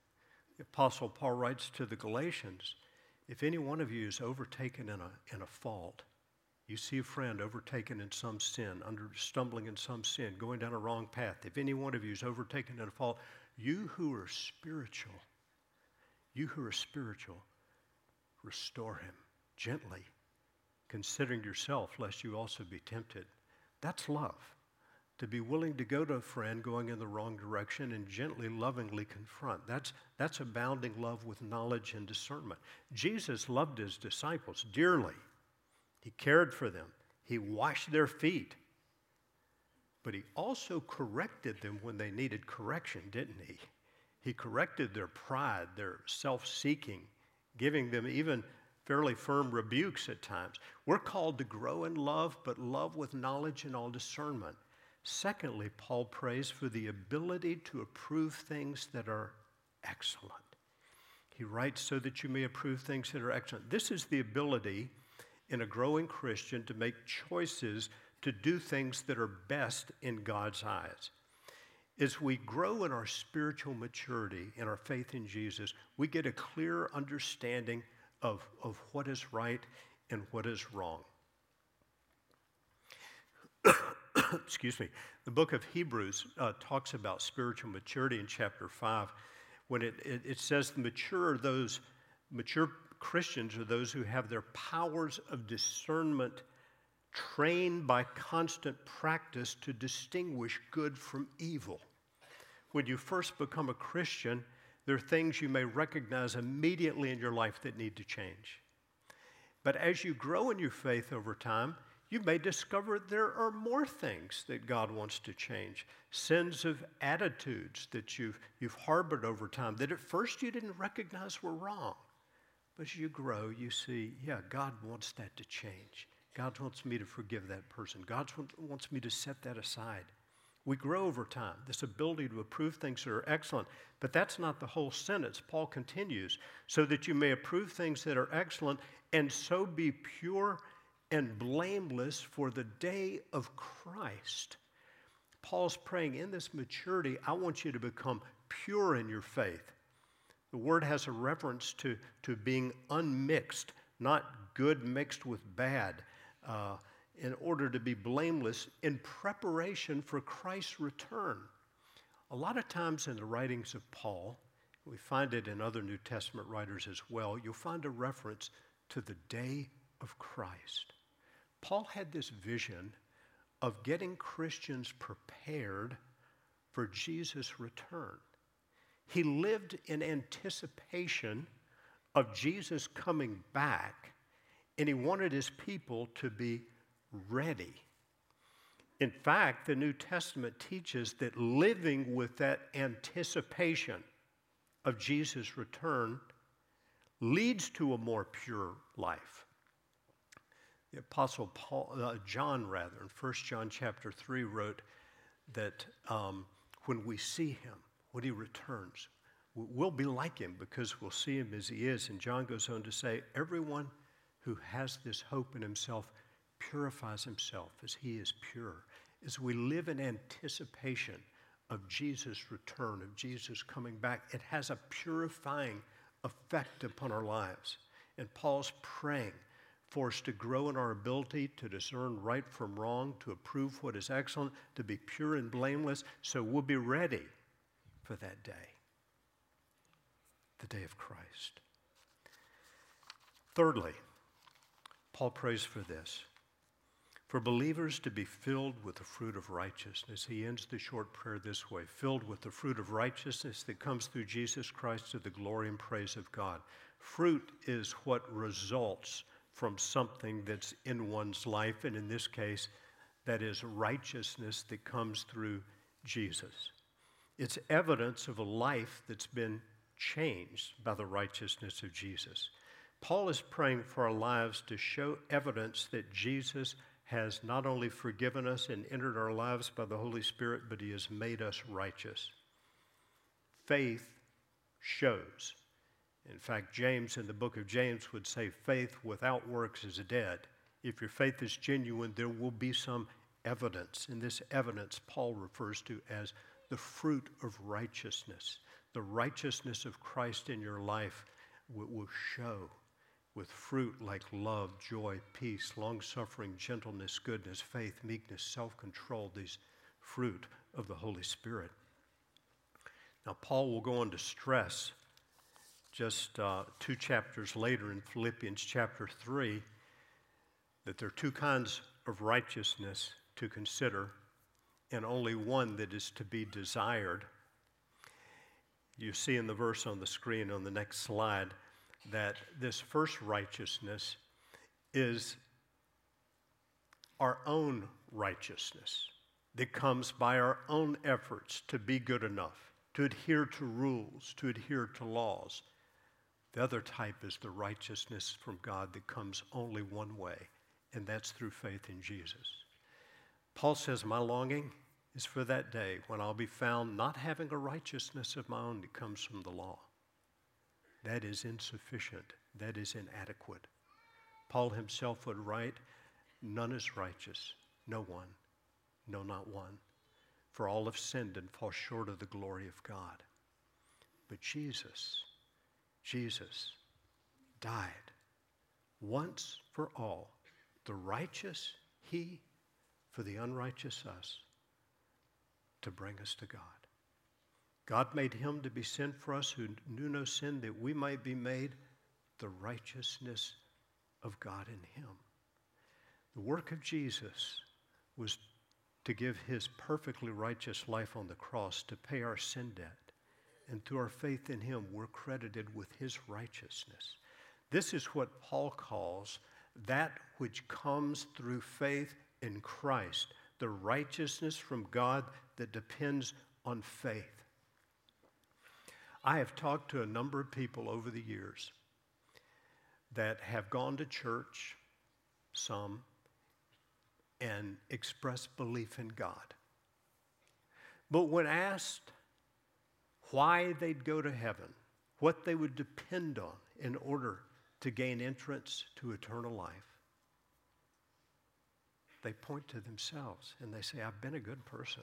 Apostle 0.60 1.08
Paul 1.08 1.32
writes 1.32 1.70
to 1.70 1.86
the 1.86 1.96
Galatians 1.96 2.74
if 3.26 3.42
any 3.42 3.58
one 3.58 3.80
of 3.80 3.90
you 3.90 4.06
is 4.06 4.20
overtaken 4.20 4.88
in 4.88 5.00
a, 5.00 5.10
in 5.34 5.42
a 5.42 5.46
fault, 5.46 6.02
you 6.66 6.76
see 6.76 6.98
a 6.98 7.02
friend 7.02 7.40
overtaken 7.40 8.00
in 8.00 8.12
some 8.12 8.38
sin, 8.38 8.82
under 8.84 9.10
stumbling 9.16 9.66
in 9.66 9.76
some 9.76 10.04
sin, 10.04 10.34
going 10.38 10.60
down 10.60 10.72
a 10.72 10.78
wrong 10.78 11.08
path. 11.10 11.44
If 11.44 11.58
any 11.58 11.74
one 11.74 11.94
of 11.94 12.04
you 12.04 12.12
is 12.12 12.22
overtaken 12.22 12.76
in 12.80 12.88
a 12.88 12.90
fault, 12.90 13.18
you 13.56 13.88
who 13.94 14.14
are 14.14 14.28
spiritual, 14.28 15.14
you 16.34 16.46
who 16.46 16.64
are 16.64 16.72
spiritual, 16.72 17.42
restore 18.42 18.96
him 18.96 19.14
gently, 19.56 20.04
considering 20.88 21.42
yourself, 21.42 21.98
lest 21.98 22.24
you 22.24 22.36
also 22.36 22.64
be 22.64 22.80
tempted. 22.80 23.24
That's 23.80 24.08
love 24.08 24.53
to 25.18 25.26
be 25.26 25.40
willing 25.40 25.76
to 25.76 25.84
go 25.84 26.04
to 26.04 26.14
a 26.14 26.20
friend 26.20 26.62
going 26.62 26.88
in 26.88 26.98
the 26.98 27.06
wrong 27.06 27.36
direction 27.36 27.92
and 27.92 28.08
gently, 28.08 28.48
lovingly 28.48 29.04
confront. 29.04 29.66
That's, 29.66 29.92
that's 30.18 30.40
abounding 30.40 31.00
love 31.00 31.24
with 31.24 31.40
knowledge 31.40 31.94
and 31.94 32.06
discernment. 32.06 32.60
Jesus 32.92 33.48
loved 33.48 33.78
his 33.78 33.96
disciples 33.96 34.66
dearly, 34.72 35.14
he 36.00 36.10
cared 36.18 36.52
for 36.52 36.68
them, 36.70 36.86
he 37.22 37.38
washed 37.38 37.92
their 37.92 38.06
feet. 38.06 38.56
But 40.02 40.12
he 40.12 40.24
also 40.34 40.80
corrected 40.86 41.62
them 41.62 41.78
when 41.80 41.96
they 41.96 42.10
needed 42.10 42.46
correction, 42.46 43.02
didn't 43.10 43.40
he? 43.46 43.56
He 44.20 44.34
corrected 44.34 44.92
their 44.92 45.06
pride, 45.06 45.68
their 45.76 46.00
self 46.06 46.46
seeking, 46.46 47.00
giving 47.56 47.90
them 47.90 48.06
even 48.06 48.44
fairly 48.84 49.14
firm 49.14 49.50
rebukes 49.50 50.10
at 50.10 50.20
times. 50.20 50.60
We're 50.84 50.98
called 50.98 51.38
to 51.38 51.44
grow 51.44 51.84
in 51.84 51.94
love, 51.94 52.36
but 52.44 52.58
love 52.58 52.96
with 52.96 53.14
knowledge 53.14 53.64
and 53.64 53.74
all 53.74 53.88
discernment. 53.88 54.56
Secondly, 55.04 55.68
Paul 55.76 56.06
prays 56.06 56.50
for 56.50 56.70
the 56.70 56.88
ability 56.88 57.56
to 57.56 57.82
approve 57.82 58.34
things 58.34 58.88
that 58.94 59.06
are 59.06 59.32
excellent. 59.86 60.32
He 61.28 61.44
writes, 61.44 61.82
so 61.82 61.98
that 61.98 62.22
you 62.22 62.30
may 62.30 62.44
approve 62.44 62.80
things 62.80 63.12
that 63.12 63.22
are 63.22 63.30
excellent. 63.30 63.68
This 63.68 63.90
is 63.90 64.06
the 64.06 64.20
ability 64.20 64.88
in 65.50 65.60
a 65.60 65.66
growing 65.66 66.06
Christian 66.06 66.64
to 66.64 66.74
make 66.74 66.94
choices 67.28 67.90
to 68.22 68.32
do 68.32 68.58
things 68.58 69.02
that 69.02 69.18
are 69.18 69.30
best 69.48 69.92
in 70.00 70.22
God's 70.24 70.64
eyes. 70.64 71.10
As 72.00 72.20
we 72.20 72.38
grow 72.38 72.84
in 72.84 72.92
our 72.92 73.06
spiritual 73.06 73.74
maturity, 73.74 74.52
in 74.56 74.66
our 74.66 74.78
faith 74.78 75.14
in 75.14 75.26
Jesus, 75.26 75.74
we 75.98 76.08
get 76.08 76.24
a 76.24 76.32
clear 76.32 76.88
understanding 76.94 77.82
of, 78.22 78.42
of 78.62 78.82
what 78.92 79.06
is 79.06 79.32
right 79.32 79.60
and 80.10 80.22
what 80.30 80.46
is 80.46 80.72
wrong. 80.72 81.00
excuse 84.44 84.78
me, 84.80 84.88
the 85.24 85.30
book 85.30 85.52
of 85.52 85.64
Hebrews 85.64 86.26
uh, 86.38 86.52
talks 86.60 86.94
about 86.94 87.22
spiritual 87.22 87.70
maturity 87.70 88.20
in 88.20 88.26
chapter 88.26 88.68
5 88.68 89.12
when 89.68 89.82
it, 89.82 89.94
it, 90.04 90.22
it 90.24 90.38
says 90.38 90.70
the 90.70 90.80
mature 90.80 91.38
those 91.38 91.80
mature 92.30 92.70
Christians 92.98 93.56
are 93.56 93.64
those 93.64 93.92
who 93.92 94.02
have 94.02 94.28
their 94.28 94.42
powers 94.52 95.20
of 95.30 95.46
discernment 95.46 96.42
trained 97.12 97.86
by 97.86 98.04
constant 98.14 98.76
practice 98.86 99.54
to 99.62 99.72
distinguish 99.72 100.60
good 100.70 100.98
from 100.98 101.28
evil. 101.38 101.80
When 102.72 102.86
you 102.86 102.96
first 102.96 103.38
become 103.38 103.68
a 103.68 103.74
Christian, 103.74 104.44
there 104.86 104.96
are 104.96 105.00
things 105.00 105.40
you 105.40 105.48
may 105.48 105.64
recognize 105.64 106.34
immediately 106.34 107.10
in 107.12 107.18
your 107.18 107.32
life 107.32 107.60
that 107.62 107.78
need 107.78 107.94
to 107.96 108.04
change. 108.04 108.60
But 109.62 109.76
as 109.76 110.02
you 110.02 110.14
grow 110.14 110.50
in 110.50 110.58
your 110.58 110.70
faith 110.70 111.12
over 111.12 111.34
time, 111.34 111.76
you 112.14 112.20
may 112.24 112.38
discover 112.38 113.00
there 113.00 113.34
are 113.34 113.50
more 113.50 113.84
things 113.84 114.44
that 114.46 114.68
God 114.68 114.88
wants 114.88 115.18
to 115.18 115.32
change. 115.32 115.84
Sins 116.12 116.64
of 116.64 116.84
attitudes 117.00 117.88
that 117.90 118.20
you've, 118.20 118.38
you've 118.60 118.76
harbored 118.76 119.24
over 119.24 119.48
time 119.48 119.74
that 119.78 119.90
at 119.90 119.98
first 119.98 120.40
you 120.40 120.52
didn't 120.52 120.78
recognize 120.78 121.42
were 121.42 121.56
wrong. 121.56 121.94
But 122.76 122.86
as 122.86 122.96
you 122.96 123.08
grow, 123.08 123.50
you 123.50 123.68
see, 123.68 124.12
yeah, 124.24 124.38
God 124.48 124.74
wants 124.84 125.10
that 125.14 125.36
to 125.36 125.44
change. 125.46 126.06
God 126.34 126.56
wants 126.60 126.84
me 126.84 126.98
to 126.98 127.04
forgive 127.04 127.48
that 127.48 127.68
person. 127.68 128.04
God 128.06 128.30
wants 128.58 128.92
me 128.92 129.00
to 129.00 129.10
set 129.10 129.42
that 129.42 129.58
aside. 129.58 130.04
We 130.64 130.76
grow 130.76 131.06
over 131.06 131.24
time, 131.24 131.56
this 131.66 131.82
ability 131.82 132.28
to 132.28 132.40
approve 132.40 132.76
things 132.76 133.02
that 133.02 133.10
are 133.10 133.28
excellent. 133.28 133.66
But 133.98 134.12
that's 134.12 134.38
not 134.38 134.60
the 134.60 134.66
whole 134.68 134.92
sentence. 134.92 135.42
Paul 135.46 135.66
continues, 135.66 136.38
so 136.68 136.86
that 136.86 137.08
you 137.08 137.14
may 137.14 137.32
approve 137.32 137.72
things 137.72 138.04
that 138.04 138.16
are 138.16 138.32
excellent 138.32 138.78
and 139.12 139.30
so 139.30 139.66
be 139.66 139.92
pure 139.92 140.58
and 141.10 141.38
blameless 141.38 142.20
for 142.20 142.50
the 142.50 142.64
day 142.64 143.20
of 143.32 143.54
Christ. 143.56 144.56
Paul's 145.42 145.76
praying 145.76 146.14
in 146.14 146.30
this 146.30 146.54
maturity, 146.54 147.18
I 147.26 147.32
want 147.32 147.64
you 147.64 147.72
to 147.72 147.78
become 147.78 148.22
pure 148.48 148.96
in 148.96 149.08
your 149.08 149.22
faith. 149.22 149.72
The 150.50 150.58
word 150.58 150.84
has 150.84 151.06
a 151.06 151.12
reference 151.12 151.72
to, 151.74 151.96
to 152.22 152.36
being 152.36 152.72
unmixed, 152.90 153.72
not 154.00 154.24
good 154.54 154.86
mixed 154.86 155.26
with 155.26 155.40
bad, 155.56 155.96
uh, 156.46 156.76
in 157.18 157.34
order 157.40 157.68
to 157.68 157.78
be 157.78 157.94
blameless 157.94 158.68
in 158.82 158.98
preparation 159.02 160.02
for 160.02 160.20
Christ's 160.20 160.80
return. 160.80 161.38
A 162.30 162.36
lot 162.36 162.56
of 162.56 162.68
times 162.68 163.06
in 163.06 163.16
the 163.16 163.24
writings 163.24 163.74
of 163.74 163.88
Paul, 163.90 164.38
we 164.86 164.96
find 164.96 165.34
it 165.34 165.48
in 165.48 165.60
other 165.60 165.82
New 165.82 165.98
Testament 165.98 166.48
writers 166.48 166.88
as 166.90 167.00
well, 167.08 167.38
you'll 167.38 167.52
find 167.52 167.84
a 167.84 167.90
reference 167.90 168.50
to 168.90 169.00
the 169.00 169.16
day 169.28 169.68
of 170.04 170.16
Christ. 170.18 170.92
Paul 171.62 171.88
had 171.92 172.12
this 172.12 172.28
vision 172.28 172.92
of 173.62 173.82
getting 173.82 174.16
Christians 174.16 174.92
prepared 174.98 175.96
for 176.72 176.86
Jesus' 176.88 177.58
return. 177.58 178.18
He 179.08 179.22
lived 179.22 179.78
in 179.86 180.02
anticipation 180.02 181.46
of 182.14 182.34
Jesus 182.34 182.86
coming 182.86 183.42
back, 183.54 184.12
and 184.76 184.86
he 184.86 184.94
wanted 184.94 185.32
his 185.32 185.50
people 185.50 186.10
to 186.16 186.28
be 186.28 186.60
ready. 187.30 187.74
In 189.00 189.10
fact, 189.10 189.66
the 189.66 189.74
New 189.74 189.94
Testament 189.94 190.54
teaches 190.60 191.14
that 191.14 191.36
living 191.38 192.14
with 192.14 192.36
that 192.36 192.68
anticipation 192.74 194.04
of 194.84 194.98
Jesus' 194.98 195.56
return 195.56 196.20
leads 197.20 197.70
to 197.70 197.94
a 197.94 197.98
more 197.98 198.24
pure 198.24 198.72
life 198.98 199.43
the 200.94 201.00
apostle 201.00 201.50
Paul, 201.54 201.92
uh, 202.00 202.14
John 202.24 202.66
rather, 202.66 202.96
in 203.02 203.08
1 203.20 203.32
John 203.44 203.68
chapter 203.68 204.12
3 204.12 204.44
wrote 204.44 204.80
that 205.52 205.84
um, 206.08 206.46
when 206.84 207.04
we 207.04 207.16
see 207.16 207.48
him, 207.48 207.74
when 208.12 208.22
he 208.22 208.30
returns, 208.30 209.08
we'll 209.56 209.90
be 209.90 210.04
like 210.04 210.38
him 210.38 210.54
because 210.58 211.00
we'll 211.00 211.10
see 211.10 211.36
him 211.38 211.52
as 211.56 211.68
he 211.68 211.88
is. 211.88 212.10
And 212.10 212.20
John 212.20 212.44
goes 212.44 212.68
on 212.68 212.82
to 212.82 212.92
say, 212.92 213.22
everyone 213.34 213.88
who 214.40 214.56
has 214.70 214.98
this 215.04 215.20
hope 215.20 215.56
in 215.56 215.62
himself 215.62 216.12
purifies 216.60 217.24
himself 217.24 217.72
as 217.82 217.94
he 217.94 218.18
is 218.18 218.32
pure. 218.52 218.84
As 219.26 219.40
we 219.40 219.52
live 219.52 219.88
in 219.88 220.00
anticipation 220.00 221.16
of 221.70 221.88
Jesus' 221.88 222.52
return, 222.52 223.02
of 223.02 223.16
Jesus 223.16 223.62
coming 223.62 223.96
back, 223.96 224.22
it 224.32 224.40
has 224.48 224.70
a 224.70 224.78
purifying 224.90 225.82
effect 226.22 226.84
upon 226.84 227.10
our 227.10 227.24
lives. 227.24 227.78
And 228.16 228.32
Paul's 228.34 228.70
praying 228.82 229.32
for 229.94 230.08
us 230.08 230.20
to 230.20 230.32
grow 230.32 230.68
in 230.68 230.76
our 230.76 230.90
ability 230.90 231.48
to 231.56 231.68
discern 231.68 232.20
right 232.20 232.44
from 232.48 232.74
wrong, 232.74 233.14
to 233.20 233.30
approve 233.30 233.80
what 233.80 233.94
is 233.94 234.10
excellent, 234.10 234.52
to 234.74 234.82
be 234.82 234.96
pure 234.96 235.36
and 235.36 235.52
blameless, 235.52 236.02
so 236.20 236.42
we'll 236.42 236.62
be 236.62 236.74
ready 236.74 237.22
for 238.02 238.16
that 238.16 238.42
day, 238.42 238.74
the 240.58 240.66
day 240.66 240.82
of 240.82 240.98
Christ. 240.98 241.60
Thirdly, 243.54 243.92
Paul 245.12 245.30
prays 245.30 245.62
for 245.62 245.78
this 245.78 246.24
for 247.28 247.38
believers 247.38 248.00
to 248.00 248.10
be 248.10 248.24
filled 248.24 248.74
with 248.84 248.96
the 248.96 249.04
fruit 249.04 249.36
of 249.36 249.48
righteousness. 249.50 250.26
He 250.28 250.44
ends 250.44 250.66
the 250.66 250.78
short 250.78 251.12
prayer 251.12 251.38
this 251.38 251.70
way 251.70 251.82
filled 251.86 252.24
with 252.24 252.40
the 252.40 252.50
fruit 252.50 252.80
of 252.80 252.90
righteousness 252.90 253.62
that 253.64 253.78
comes 253.78 254.06
through 254.06 254.26
Jesus 254.26 254.70
Christ 254.72 255.12
to 255.12 255.20
the 255.20 255.30
glory 255.30 255.68
and 255.68 255.78
praise 255.78 256.16
of 256.16 256.30
God. 256.32 256.60
Fruit 256.98 257.52
is 257.66 257.92
what 258.04 258.32
results 258.32 259.22
from 259.54 259.78
something 259.78 260.42
that's 260.44 260.74
in 260.84 261.08
one's 261.08 261.46
life, 261.46 261.84
and 261.84 261.96
in 261.96 262.08
this 262.08 262.26
case, 262.26 262.68
that 263.24 263.42
is 263.42 263.64
righteousness 263.64 264.64
that 264.68 264.84
comes 264.84 265.24
through 265.30 265.62
Jesus. 266.04 266.54
It's 267.38 267.58
evidence 267.70 268.28
of 268.28 268.38
a 268.38 268.42
life 268.42 269.02
that's 269.08 269.26
been 269.26 269.60
changed 269.96 270.72
by 270.84 270.94
the 270.94 271.06
righteousness 271.06 271.82
of 271.82 271.92
Jesus. 271.92 272.50
Paul 273.00 273.28
is 273.28 273.40
praying 273.40 273.84
for 273.84 274.04
our 274.04 274.12
lives 274.12 274.62
to 274.66 274.76
show 274.76 275.18
evidence 275.30 275.88
that 275.92 276.12
Jesus 276.12 276.74
has 277.04 277.40
not 277.42 277.66
only 277.66 277.88
forgiven 277.88 278.46
us 278.46 278.68
and 278.68 278.84
entered 278.90 279.16
our 279.16 279.32
lives 279.32 279.70
by 279.74 279.84
the 279.84 279.96
Holy 279.96 280.22
Spirit, 280.22 280.62
but 280.68 280.80
He 280.80 280.90
has 280.90 281.10
made 281.10 281.42
us 281.42 281.62
righteous. 281.68 282.28
Faith 283.66 284.08
shows. 284.80 285.54
In 286.30 286.38
fact, 286.38 286.72
James 286.72 287.16
in 287.16 287.26
the 287.26 287.34
book 287.34 287.56
of 287.56 287.66
James 287.66 288.12
would 288.12 288.26
say, 288.26 288.48
faith 288.48 288.96
without 289.04 289.46
works 289.48 289.84
is 289.84 289.98
dead. 290.08 290.40
If 290.82 291.00
your 291.00 291.10
faith 291.10 291.42
is 291.42 291.56
genuine, 291.56 292.12
there 292.14 292.28
will 292.28 292.50
be 292.50 292.72
some 292.72 293.08
evidence. 293.44 294.06
And 294.10 294.20
this 294.20 294.40
evidence 294.50 295.00
Paul 295.06 295.34
refers 295.34 295.82
to 295.82 296.00
as 296.08 296.32
the 296.70 296.76
fruit 296.76 297.28
of 297.42 297.58
righteousness. 297.60 298.58
The 298.94 299.02
righteousness 299.02 299.84
of 299.84 300.00
Christ 300.00 300.48
in 300.48 300.60
your 300.60 300.80
life 300.80 301.24
will, 301.68 302.08
show 302.36 302.70
with 303.34 303.50
fruit 303.50 303.94
like 304.00 304.22
love, 304.32 304.70
joy, 304.78 305.20
peace, 305.32 305.72
long 305.76 306.00
suffering, 306.00 306.54
gentleness, 306.56 307.18
goodness, 307.18 307.60
faith, 307.60 307.94
meekness, 308.04 308.42
self 308.42 308.76
control, 308.76 309.32
these 309.34 309.58
fruit 309.98 310.46
of 310.74 310.86
the 310.88 310.94
Holy 310.94 311.22
Spirit. 311.22 311.70
Now, 313.26 313.36
Paul 313.40 313.70
will 313.70 313.80
go 313.80 313.98
on 313.98 314.10
to 314.10 314.18
stress 314.18 314.92
just 315.94 316.40
uh, 316.40 316.64
two 316.80 316.96
chapters 316.96 317.54
later 317.54 317.92
in 317.92 318.00
Philippians 318.00 318.60
chapter 318.60 319.08
3 319.20 319.62
that 320.84 320.98
there 320.98 321.06
are 321.06 321.12
two 321.12 321.30
kinds 321.30 321.82
of 322.08 322.20
righteousness 322.20 323.10
to 323.36 323.48
consider, 323.48 324.10
and 324.90 325.04
only 325.04 325.36
one 325.36 325.76
that 325.76 325.94
is 325.94 326.10
to 326.16 326.24
be 326.24 326.44
desired. 326.44 327.24
You 328.98 329.12
see 329.12 329.36
in 329.36 329.46
the 329.46 329.54
verse 329.54 329.86
on 329.86 330.00
the 330.00 330.06
screen 330.06 330.50
on 330.50 330.64
the 330.64 330.70
next 330.70 330.98
slide 330.98 331.50
that 332.10 332.36
this 332.60 332.80
first 332.80 333.22
righteousness 333.22 334.16
is 334.92 335.36
our 337.20 337.38
own 337.46 337.84
righteousness 338.10 339.04
that 339.54 339.72
comes 339.72 340.10
by 340.10 340.40
our 340.40 340.58
own 340.68 340.96
efforts 341.04 341.62
to 341.68 341.78
be 341.78 342.00
good 342.00 342.24
enough, 342.24 342.72
to 342.94 343.04
adhere 343.04 343.46
to 343.46 343.64
rules, 343.64 344.34
to 344.38 344.48
adhere 344.48 344.90
to 344.98 345.04
laws. 345.04 345.62
The 346.54 346.62
other 346.62 346.80
type 346.80 347.24
is 347.24 347.36
the 347.40 347.50
righteousness 347.50 348.36
from 348.40 348.60
God 348.62 348.92
that 348.92 349.06
comes 349.08 349.42
only 349.52 349.82
one 349.82 350.16
way, 350.16 350.36
and 350.92 351.04
that's 351.04 351.32
through 351.32 351.50
faith 351.50 351.88
in 351.88 352.00
Jesus. 352.00 352.64
Paul 353.56 353.74
says, 353.74 354.04
My 354.04 354.18
longing 354.18 354.70
is 355.16 355.24
for 355.24 355.44
that 355.44 355.72
day 355.72 355.98
when 356.06 356.20
I'll 356.20 356.32
be 356.32 356.46
found 356.46 356.96
not 356.96 357.16
having 357.16 357.50
a 357.50 357.58
righteousness 357.58 358.36
of 358.36 358.48
my 358.48 358.60
own 358.60 358.80
that 358.82 358.92
comes 358.92 359.22
from 359.22 359.42
the 359.42 359.50
law 359.50 359.80
that 361.04 361.22
is 361.22 361.44
insufficient, 361.44 362.32
that 362.58 362.76
is 362.76 362.94
inadequate. 362.94 363.66
Paul 364.48 364.70
himself 364.70 365.26
would 365.26 365.38
write, 365.38 365.74
None 366.42 366.72
is 366.72 366.96
righteous, 366.96 367.54
no 367.86 368.02
one, 368.02 368.28
no, 369.06 369.22
not 369.22 369.48
one. 369.48 369.78
For 370.50 370.68
all 370.68 370.84
have 370.86 370.98
sinned 370.98 371.36
and 371.36 371.50
fall 371.50 371.70
short 371.70 372.08
of 372.08 372.20
the 372.20 372.26
glory 372.26 372.68
of 372.68 372.82
God. 372.84 373.22
But 374.28 374.40
Jesus, 374.40 375.16
Jesus 376.04 376.72
died 377.60 377.90
once 379.00 379.56
for 379.72 379.90
all, 379.96 380.30
the 380.84 380.94
righteous 380.94 381.72
he 382.02 382.40
for 383.10 383.22
the 383.22 383.36
unrighteous 383.36 384.04
us, 384.18 384.38
to 385.82 385.90
bring 385.90 386.18
us 386.20 386.34
to 386.34 386.46
God. 386.46 386.60
God 387.86 388.14
made 388.14 388.34
him 388.34 388.60
to 388.62 388.70
be 388.70 388.82
sin 388.82 389.14
for 389.20 389.34
us 389.34 389.50
who 389.50 389.68
knew 389.88 390.08
no 390.08 390.24
sin, 390.24 390.60
that 390.62 390.80
we 390.80 390.94
might 390.94 391.22
be 391.22 391.34
made 391.34 391.72
the 392.38 392.48
righteousness 392.48 393.52
of 394.22 394.40
God 394.40 394.66
in 394.68 395.02
him. 395.02 395.10
The 396.34 396.40
work 396.40 396.72
of 396.72 396.82
Jesus 396.82 397.60
was 398.16 398.38
to 399.04 399.12
give 399.12 399.36
his 399.46 399.68
perfectly 399.68 400.30
righteous 400.30 400.88
life 400.88 401.16
on 401.16 401.28
the 401.28 401.34
cross 401.34 401.82
to 401.84 401.96
pay 401.96 402.22
our 402.22 402.38
sin 402.38 402.72
debt. 402.74 403.03
And 403.70 403.84
through 403.84 403.98
our 403.98 404.08
faith 404.08 404.50
in 404.50 404.60
him, 404.60 404.86
we're 404.92 405.06
credited 405.06 405.74
with 405.74 405.88
his 405.98 406.18
righteousness. 406.28 407.16
This 407.70 407.94
is 407.94 408.06
what 408.06 408.40
Paul 408.40 408.70
calls 408.70 409.38
that 409.86 410.12
which 410.38 410.66
comes 410.68 411.26
through 411.36 411.60
faith 411.60 412.14
in 412.42 412.60
Christ, 412.60 413.28
the 413.58 413.68
righteousness 413.68 414.56
from 414.56 414.86
God 414.90 415.24
that 415.56 415.72
depends 415.72 416.34
on 416.64 416.82
faith. 416.82 417.42
I 419.24 419.38
have 419.38 419.56
talked 419.56 419.90
to 419.92 420.02
a 420.02 420.06
number 420.06 420.40
of 420.40 420.50
people 420.50 420.88
over 420.88 421.10
the 421.10 421.22
years 421.22 421.72
that 423.14 423.40
have 423.40 423.70
gone 423.70 423.96
to 423.96 424.04
church, 424.04 424.76
some, 425.52 426.02
and 427.40 427.76
expressed 427.90 428.56
belief 428.56 428.98
in 428.98 429.08
God. 429.08 429.54
But 431.10 431.24
when 431.24 431.46
asked 431.46 432.12
why 433.34 433.72
they'd 433.80 434.04
go 434.04 434.22
to 434.22 434.30
heaven, 434.30 434.68
what 435.18 435.44
they 435.44 435.56
would 435.56 435.74
depend 435.74 436.38
on 436.38 436.52
in 436.78 436.94
order 436.94 437.40
to 437.80 437.90
gain 437.90 438.20
entrance 438.20 438.84
to 438.94 439.10
eternal 439.10 439.52
life, 439.52 439.98
they 442.22 442.32
point 442.32 442.66
to 442.68 442.78
themselves 442.78 443.54
and 443.60 443.74
they 443.74 443.82
say, 443.82 444.00
I've 444.00 444.20
been 444.20 444.36
a 444.36 444.40
good 444.40 444.64
person. 444.64 445.02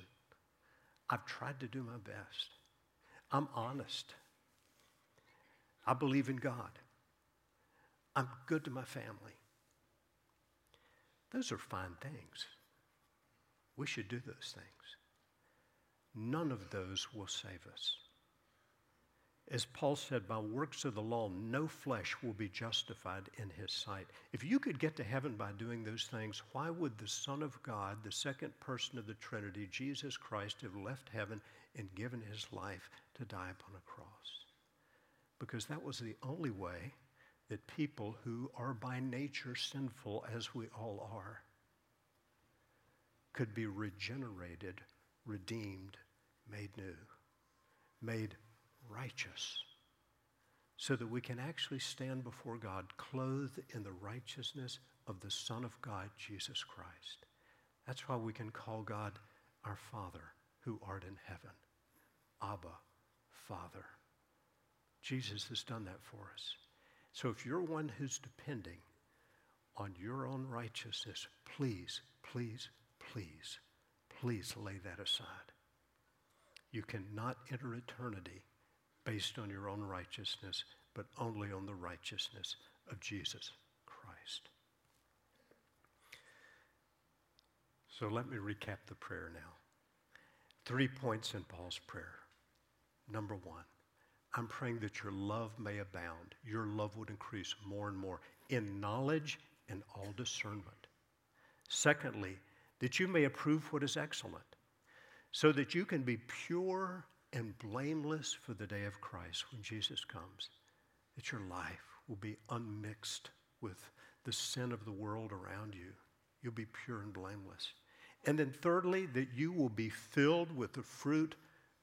I've 1.10 1.26
tried 1.26 1.60
to 1.60 1.68
do 1.68 1.84
my 1.84 1.98
best. 2.06 2.52
I'm 3.34 3.50
honest. 3.54 4.16
I 5.86 5.94
believe 5.94 6.30
in 6.30 6.38
God. 6.38 6.72
I'm 8.16 8.30
good 8.48 8.64
to 8.64 8.72
my 8.72 8.86
family. 8.86 9.36
Those 11.34 11.52
are 11.52 11.58
fine 11.58 11.98
things. 12.00 12.48
We 13.76 13.88
should 13.88 14.08
do 14.08 14.22
those 14.26 14.56
things. 14.56 14.96
None 16.16 16.54
of 16.54 16.70
those 16.70 17.08
will 17.14 17.28
save 17.28 17.68
us. 17.74 17.98
As 19.52 19.66
Paul 19.66 19.98
said, 19.98 20.30
by 20.30 20.40
works 20.40 20.86
of 20.86 20.96
the 20.96 21.02
law, 21.02 21.28
no 21.28 21.68
flesh 21.68 22.16
will 22.24 22.32
be 22.32 22.48
justified 22.48 23.30
in 23.38 23.50
his 23.50 23.74
sight. 23.74 24.08
If 24.32 24.46
you 24.46 24.60
could 24.60 24.80
get 24.80 24.96
to 24.96 25.04
heaven 25.04 25.36
by 25.36 25.52
doing 25.52 25.84
those 25.84 26.08
things, 26.10 26.42
why 26.54 26.70
would 26.70 26.98
the 26.98 27.08
Son 27.08 27.44
of 27.44 27.62
God, 27.62 27.98
the 28.02 28.14
second 28.14 28.58
person 28.62 28.98
of 28.98 29.08
the 29.08 29.14
Trinity, 29.16 29.68
Jesus 29.70 30.16
Christ, 30.16 30.62
have 30.62 30.78
left 30.78 31.10
heaven 31.10 31.42
and 31.76 31.94
given 31.96 32.22
his 32.22 32.48
life 32.54 32.90
to 33.16 33.26
die 33.26 33.50
upon 33.50 33.76
a 33.76 33.90
cross. 33.90 34.46
Because 35.38 35.66
that 35.66 35.84
was 35.84 36.00
the 36.00 36.16
only 36.24 36.52
way 36.52 36.94
that 37.50 37.68
people 37.68 38.16
who 38.24 38.50
are 38.56 38.74
by 38.74 39.02
nature 39.02 39.56
sinful, 39.58 40.26
as 40.34 40.56
we 40.56 40.68
all 40.80 41.10
are, 41.14 41.42
could 43.34 43.54
be 43.54 43.66
regenerated, 43.66 44.80
redeemed, 45.26 45.98
made 46.50 46.70
new, 46.78 46.96
made 48.02 48.38
righteous, 48.90 49.58
so 50.78 50.96
that 50.96 51.10
we 51.10 51.22
can 51.22 51.40
actually 51.40 51.80
stand 51.80 52.24
before 52.24 52.58
God 52.58 52.86
clothed 52.98 53.60
in 53.74 53.84
the 53.84 53.92
righteousness 53.92 54.80
of 55.08 55.20
the 55.20 55.32
Son 55.32 55.64
of 55.64 55.80
God, 55.82 56.10
Jesus 56.18 56.64
Christ. 56.64 57.26
That's 57.86 58.08
why 58.08 58.16
we 58.16 58.34
can 58.34 58.50
call 58.50 58.82
God 58.82 59.14
our 59.66 59.78
Father 59.92 60.34
who 60.62 60.80
art 60.86 61.04
in 61.04 61.18
heaven. 61.26 61.52
Abba, 62.42 62.76
Father. 63.48 63.86
Jesus 65.02 65.48
has 65.50 65.64
done 65.64 65.86
that 65.86 66.02
for 66.02 66.32
us. 66.34 66.56
So 67.14 67.30
if 67.30 67.46
you're 67.46 67.62
one 67.62 67.92
who's 67.98 68.20
depending 68.20 68.78
on 69.78 69.96
your 70.00 70.28
own 70.28 70.46
righteousness, 70.48 71.28
please, 71.58 72.02
please, 72.24 72.70
please, 73.12 73.60
please 74.22 74.54
lay 74.56 74.78
that 74.84 75.00
aside. 75.04 75.26
You 76.72 76.84
cannot 76.84 77.38
enter 77.52 77.74
eternity 77.74 78.44
based 79.06 79.40
on 79.40 79.50
your 79.50 79.70
own 79.70 79.82
righteousness, 79.82 80.64
but 80.94 81.06
only 81.20 81.52
on 81.52 81.66
the 81.66 81.74
righteousness 81.74 82.56
of 82.92 83.00
Jesus 83.00 83.52
Christ. 83.86 84.50
So 87.88 88.08
let 88.08 88.30
me 88.30 88.38
recap 88.38 88.78
the 88.88 88.96
prayer 88.96 89.32
now. 89.34 89.54
Three 90.66 90.88
points 90.88 91.34
in 91.34 91.44
Paul's 91.44 91.80
prayer. 91.88 92.16
Number 93.12 93.36
one, 93.36 93.64
I'm 94.36 94.48
praying 94.48 94.80
that 94.80 95.04
your 95.04 95.12
love 95.12 95.52
may 95.60 95.80
abound. 95.80 96.36
Your 96.46 96.66
love 96.66 96.96
would 96.98 97.10
increase 97.10 97.54
more 97.66 97.90
and 97.90 97.98
more 97.98 98.22
in 98.50 98.80
knowledge 98.80 99.40
and 99.70 99.84
all 99.96 100.14
discernment. 100.16 100.88
Secondly, 101.70 102.38
that 102.80 103.00
you 103.00 103.08
may 103.08 103.26
approve 103.26 103.72
what 103.72 103.84
is 103.84 103.98
excellent, 103.98 104.56
so 105.32 105.52
that 105.52 105.76
you 105.76 105.86
can 105.86 106.02
be 106.02 106.18
pure 106.48 107.06
and 107.34 107.58
blameless 107.60 108.34
for 108.34 108.54
the 108.54 108.68
day 108.68 108.84
of 108.84 109.02
Christ 109.02 109.46
when 109.52 109.62
Jesus 109.62 110.04
comes, 110.04 110.50
that 111.16 111.32
your 111.32 111.42
life 111.42 112.00
will 112.08 112.18
be 112.18 112.38
unmixed 112.50 113.30
with 113.62 113.90
the 114.26 114.34
sin 114.34 114.72
of 114.72 114.86
the 114.86 114.92
world 114.92 115.32
around 115.32 115.74
you. 115.74 115.94
You'll 116.42 116.54
be 116.54 116.68
pure 116.86 117.02
and 117.02 117.14
blameless. 117.14 117.74
And 118.26 118.38
then, 118.38 118.54
thirdly, 118.62 119.08
that 119.08 119.30
you 119.36 119.52
will 119.52 119.70
be 119.70 119.90
filled 119.90 120.56
with 120.56 120.74
the 120.74 120.84
fruit 120.84 121.36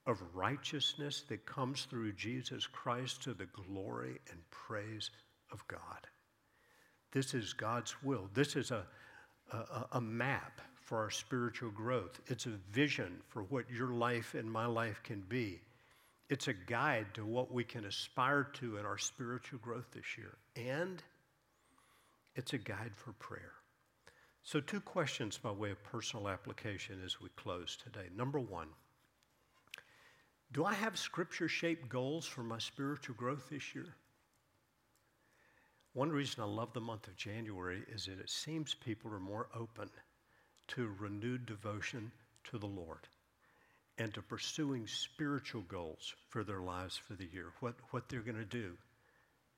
of 0.06 0.22
righteousness 0.34 1.24
that 1.28 1.46
comes 1.46 1.84
through 1.84 2.12
Jesus 2.12 2.66
Christ 2.66 3.22
to 3.24 3.34
the 3.34 3.46
glory 3.46 4.18
and 4.30 4.40
praise 4.50 5.10
of 5.52 5.66
God. 5.68 6.06
This 7.12 7.34
is 7.34 7.52
God's 7.52 7.94
will. 8.02 8.28
This 8.34 8.56
is 8.56 8.70
a, 8.70 8.84
a, 9.52 9.86
a, 9.92 10.00
map 10.00 10.60
for 10.88 10.96
our 11.02 11.10
spiritual 11.10 11.70
growth. 11.70 12.18
It's 12.28 12.46
a 12.46 12.60
vision 12.72 13.20
for 13.28 13.42
what 13.42 13.70
your 13.70 13.88
life 13.88 14.32
and 14.32 14.50
my 14.50 14.64
life 14.64 15.02
can 15.04 15.20
be. 15.28 15.60
It's 16.30 16.48
a 16.48 16.54
guide 16.54 17.08
to 17.12 17.26
what 17.26 17.52
we 17.52 17.62
can 17.62 17.84
aspire 17.84 18.44
to 18.54 18.78
in 18.78 18.86
our 18.86 18.96
spiritual 18.96 19.58
growth 19.58 19.84
this 19.92 20.16
year. 20.16 20.38
And 20.56 21.02
it's 22.36 22.54
a 22.54 22.58
guide 22.58 22.92
for 22.96 23.12
prayer. 23.12 23.52
So, 24.42 24.60
two 24.60 24.80
questions 24.80 25.36
by 25.36 25.50
way 25.50 25.72
of 25.72 25.84
personal 25.84 26.26
application 26.26 27.02
as 27.04 27.20
we 27.20 27.28
close 27.36 27.76
today. 27.76 28.08
Number 28.16 28.40
one, 28.40 28.68
do 30.52 30.64
I 30.64 30.72
have 30.72 30.96
scripture 30.96 31.48
shaped 31.48 31.90
goals 31.90 32.24
for 32.24 32.42
my 32.42 32.58
spiritual 32.58 33.14
growth 33.14 33.50
this 33.50 33.74
year? 33.74 33.94
One 35.92 36.08
reason 36.08 36.42
I 36.42 36.46
love 36.46 36.72
the 36.72 36.80
month 36.80 37.08
of 37.08 37.16
January 37.16 37.82
is 37.92 38.06
that 38.06 38.20
it 38.20 38.30
seems 38.30 38.72
people 38.72 39.12
are 39.12 39.20
more 39.20 39.48
open 39.54 39.90
to 40.68 40.94
renewed 40.98 41.46
devotion 41.46 42.12
to 42.44 42.58
the 42.58 42.66
Lord 42.66 43.08
and 43.98 44.14
to 44.14 44.22
pursuing 44.22 44.86
spiritual 44.86 45.62
goals 45.62 46.14
for 46.28 46.44
their 46.44 46.60
lives 46.60 46.96
for 46.96 47.14
the 47.14 47.28
year, 47.32 47.52
what, 47.60 47.74
what 47.90 48.08
they're 48.08 48.20
going 48.20 48.36
to 48.36 48.44
do 48.44 48.72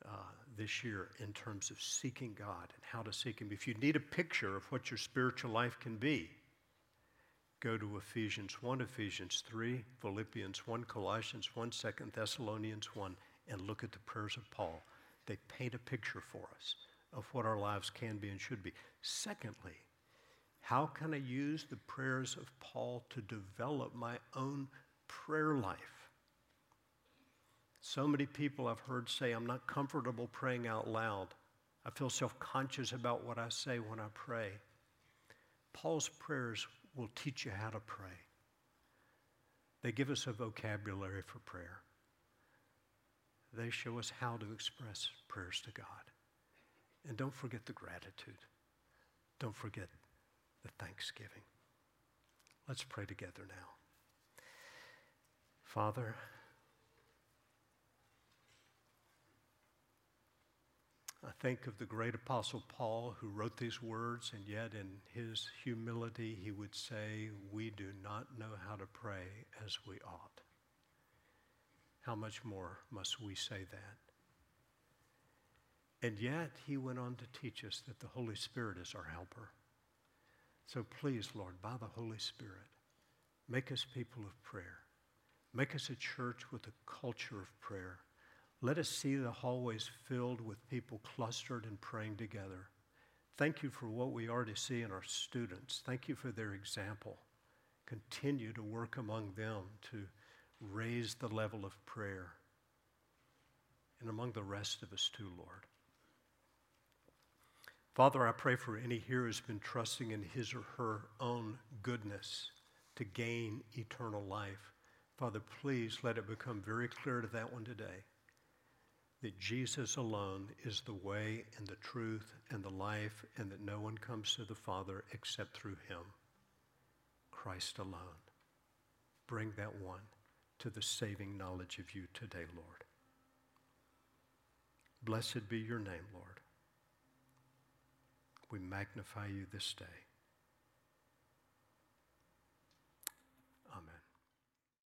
uh, 0.06 0.32
this 0.56 0.82
year 0.82 1.10
in 1.18 1.32
terms 1.32 1.70
of 1.70 1.80
seeking 1.80 2.34
God 2.38 2.72
and 2.74 2.82
how 2.90 3.02
to 3.02 3.12
seek 3.12 3.40
Him. 3.40 3.50
If 3.52 3.68
you 3.68 3.74
need 3.74 3.96
a 3.96 4.00
picture 4.00 4.56
of 4.56 4.64
what 4.72 4.90
your 4.90 4.98
spiritual 4.98 5.50
life 5.50 5.78
can 5.78 5.96
be, 5.96 6.30
go 7.60 7.76
to 7.76 7.98
Ephesians 7.98 8.62
1, 8.62 8.80
Ephesians 8.80 9.44
3, 9.46 9.84
Philippians 10.00 10.66
1, 10.66 10.84
Colossians 10.84 11.50
1, 11.52 11.70
2 11.70 11.88
Thessalonians 12.14 12.88
1, 12.94 13.14
and 13.48 13.60
look 13.60 13.84
at 13.84 13.92
the 13.92 13.98
prayers 14.00 14.36
of 14.38 14.50
Paul. 14.50 14.82
They 15.26 15.36
paint 15.48 15.74
a 15.74 15.78
picture 15.78 16.22
for 16.22 16.48
us 16.56 16.76
of 17.12 17.26
what 17.32 17.44
our 17.44 17.58
lives 17.58 17.90
can 17.90 18.16
be 18.16 18.30
and 18.30 18.40
should 18.40 18.62
be. 18.62 18.72
Secondly, 19.02 19.76
how 20.70 20.86
can 20.86 21.12
I 21.12 21.16
use 21.16 21.66
the 21.68 21.74
prayers 21.88 22.36
of 22.40 22.48
Paul 22.60 23.04
to 23.10 23.20
develop 23.22 23.92
my 23.92 24.18
own 24.36 24.68
prayer 25.08 25.54
life? 25.54 26.08
So 27.80 28.06
many 28.06 28.24
people 28.24 28.68
I've 28.68 28.78
heard 28.78 29.08
say, 29.08 29.32
I'm 29.32 29.46
not 29.46 29.66
comfortable 29.66 30.28
praying 30.30 30.68
out 30.68 30.86
loud. 30.88 31.26
I 31.84 31.90
feel 31.90 32.08
self 32.08 32.38
conscious 32.38 32.92
about 32.92 33.26
what 33.26 33.36
I 33.36 33.48
say 33.48 33.80
when 33.80 33.98
I 33.98 34.06
pray. 34.14 34.50
Paul's 35.72 36.08
prayers 36.08 36.64
will 36.94 37.10
teach 37.16 37.44
you 37.44 37.50
how 37.50 37.70
to 37.70 37.80
pray. 37.80 38.18
They 39.82 39.90
give 39.90 40.08
us 40.08 40.28
a 40.28 40.32
vocabulary 40.32 41.22
for 41.26 41.40
prayer. 41.40 41.80
They 43.52 43.70
show 43.70 43.98
us 43.98 44.12
how 44.20 44.36
to 44.36 44.52
express 44.52 45.08
prayers 45.26 45.60
to 45.64 45.72
God. 45.72 46.04
And 47.08 47.16
don't 47.16 47.34
forget 47.34 47.66
the 47.66 47.72
gratitude. 47.72 48.38
Don't 49.40 49.56
forget 49.56 49.88
the 50.62 50.70
thanksgiving. 50.78 51.42
Let's 52.68 52.84
pray 52.84 53.04
together 53.04 53.46
now. 53.48 53.74
Father, 55.64 56.14
I 61.22 61.30
think 61.38 61.66
of 61.66 61.76
the 61.78 61.84
great 61.84 62.14
apostle 62.14 62.62
Paul 62.68 63.14
who 63.18 63.28
wrote 63.28 63.56
these 63.56 63.82
words, 63.82 64.32
and 64.34 64.46
yet 64.48 64.72
in 64.72 64.88
his 65.12 65.48
humility 65.62 66.38
he 66.42 66.50
would 66.50 66.74
say, 66.74 67.30
We 67.52 67.70
do 67.70 67.92
not 68.02 68.38
know 68.38 68.52
how 68.66 68.76
to 68.76 68.86
pray 68.86 69.46
as 69.64 69.78
we 69.86 69.96
ought. 70.06 70.40
How 72.00 72.14
much 72.14 72.42
more 72.42 72.78
must 72.90 73.20
we 73.20 73.34
say 73.34 73.66
that? 73.70 73.98
And 76.02 76.18
yet 76.18 76.52
he 76.66 76.78
went 76.78 76.98
on 76.98 77.16
to 77.16 77.40
teach 77.40 77.64
us 77.64 77.82
that 77.86 78.00
the 78.00 78.08
Holy 78.08 78.34
Spirit 78.34 78.78
is 78.78 78.94
our 78.94 79.08
helper. 79.12 79.50
So 80.72 80.84
please, 81.00 81.30
Lord, 81.34 81.60
by 81.62 81.76
the 81.80 81.86
Holy 81.86 82.18
Spirit, 82.18 82.68
make 83.48 83.72
us 83.72 83.86
people 83.92 84.22
of 84.22 84.42
prayer. 84.42 84.78
Make 85.52 85.74
us 85.74 85.90
a 85.90 85.96
church 85.96 86.52
with 86.52 86.66
a 86.66 86.72
culture 86.86 87.40
of 87.40 87.60
prayer 87.60 87.98
let 88.62 88.76
us 88.76 88.90
see 88.90 89.16
the 89.16 89.30
hallways 89.30 89.90
filled 90.06 90.40
with 90.42 90.68
people 90.68 91.00
clustered 91.16 91.64
and 91.64 91.80
praying 91.80 92.16
together. 92.16 92.68
Thank 93.38 93.62
you 93.62 93.70
for 93.70 93.88
what 93.88 94.12
we 94.12 94.28
already 94.28 94.54
see 94.54 94.82
in 94.82 94.92
our 94.92 95.02
students. 95.02 95.80
Thank 95.86 96.08
you 96.08 96.14
for 96.14 96.30
their 96.30 96.52
example. 96.52 97.16
Continue 97.86 98.52
to 98.52 98.62
work 98.62 98.98
among 98.98 99.32
them 99.34 99.62
to 99.90 100.04
raise 100.60 101.14
the 101.14 101.28
level 101.28 101.64
of 101.64 101.74
prayer 101.86 102.32
and 104.00 104.10
among 104.10 104.32
the 104.32 104.42
rest 104.42 104.82
of 104.82 104.92
us 104.92 105.10
too, 105.16 105.30
Lord. 105.38 105.64
Father, 107.94 108.26
I 108.26 108.32
pray 108.32 108.56
for 108.56 108.76
any 108.76 108.98
here 108.98 109.24
who's 109.24 109.40
been 109.40 109.58
trusting 109.58 110.12
in 110.12 110.22
his 110.22 110.54
or 110.54 110.62
her 110.76 111.08
own 111.18 111.58
goodness 111.82 112.50
to 112.96 113.04
gain 113.04 113.62
eternal 113.72 114.22
life. 114.22 114.72
Father, 115.18 115.40
please 115.60 115.98
let 116.02 116.16
it 116.16 116.28
become 116.28 116.62
very 116.64 116.88
clear 116.88 117.20
to 117.20 117.26
that 117.28 117.52
one 117.52 117.64
today 117.64 118.04
that 119.22 119.38
Jesus 119.38 119.96
alone 119.96 120.48
is 120.64 120.80
the 120.80 120.94
way 120.94 121.44
and 121.58 121.66
the 121.66 121.76
truth 121.76 122.32
and 122.50 122.62
the 122.62 122.70
life, 122.70 123.24
and 123.36 123.50
that 123.50 123.60
no 123.60 123.78
one 123.78 123.98
comes 123.98 124.34
to 124.34 124.44
the 124.44 124.54
Father 124.54 125.04
except 125.12 125.54
through 125.54 125.76
him. 125.88 126.00
Christ 127.30 127.78
alone. 127.78 128.20
Bring 129.26 129.52
that 129.56 129.78
one 129.80 130.00
to 130.60 130.70
the 130.70 130.82
saving 130.82 131.36
knowledge 131.36 131.78
of 131.78 131.94
you 131.94 132.04
today, 132.14 132.46
Lord. 132.56 132.84
Blessed 135.02 135.48
be 135.48 135.58
your 135.58 135.78
name, 135.78 136.06
Lord. 136.14 136.40
We 138.50 138.58
magnify 138.58 139.26
you 139.26 139.46
this 139.52 139.74
day. 139.78 140.09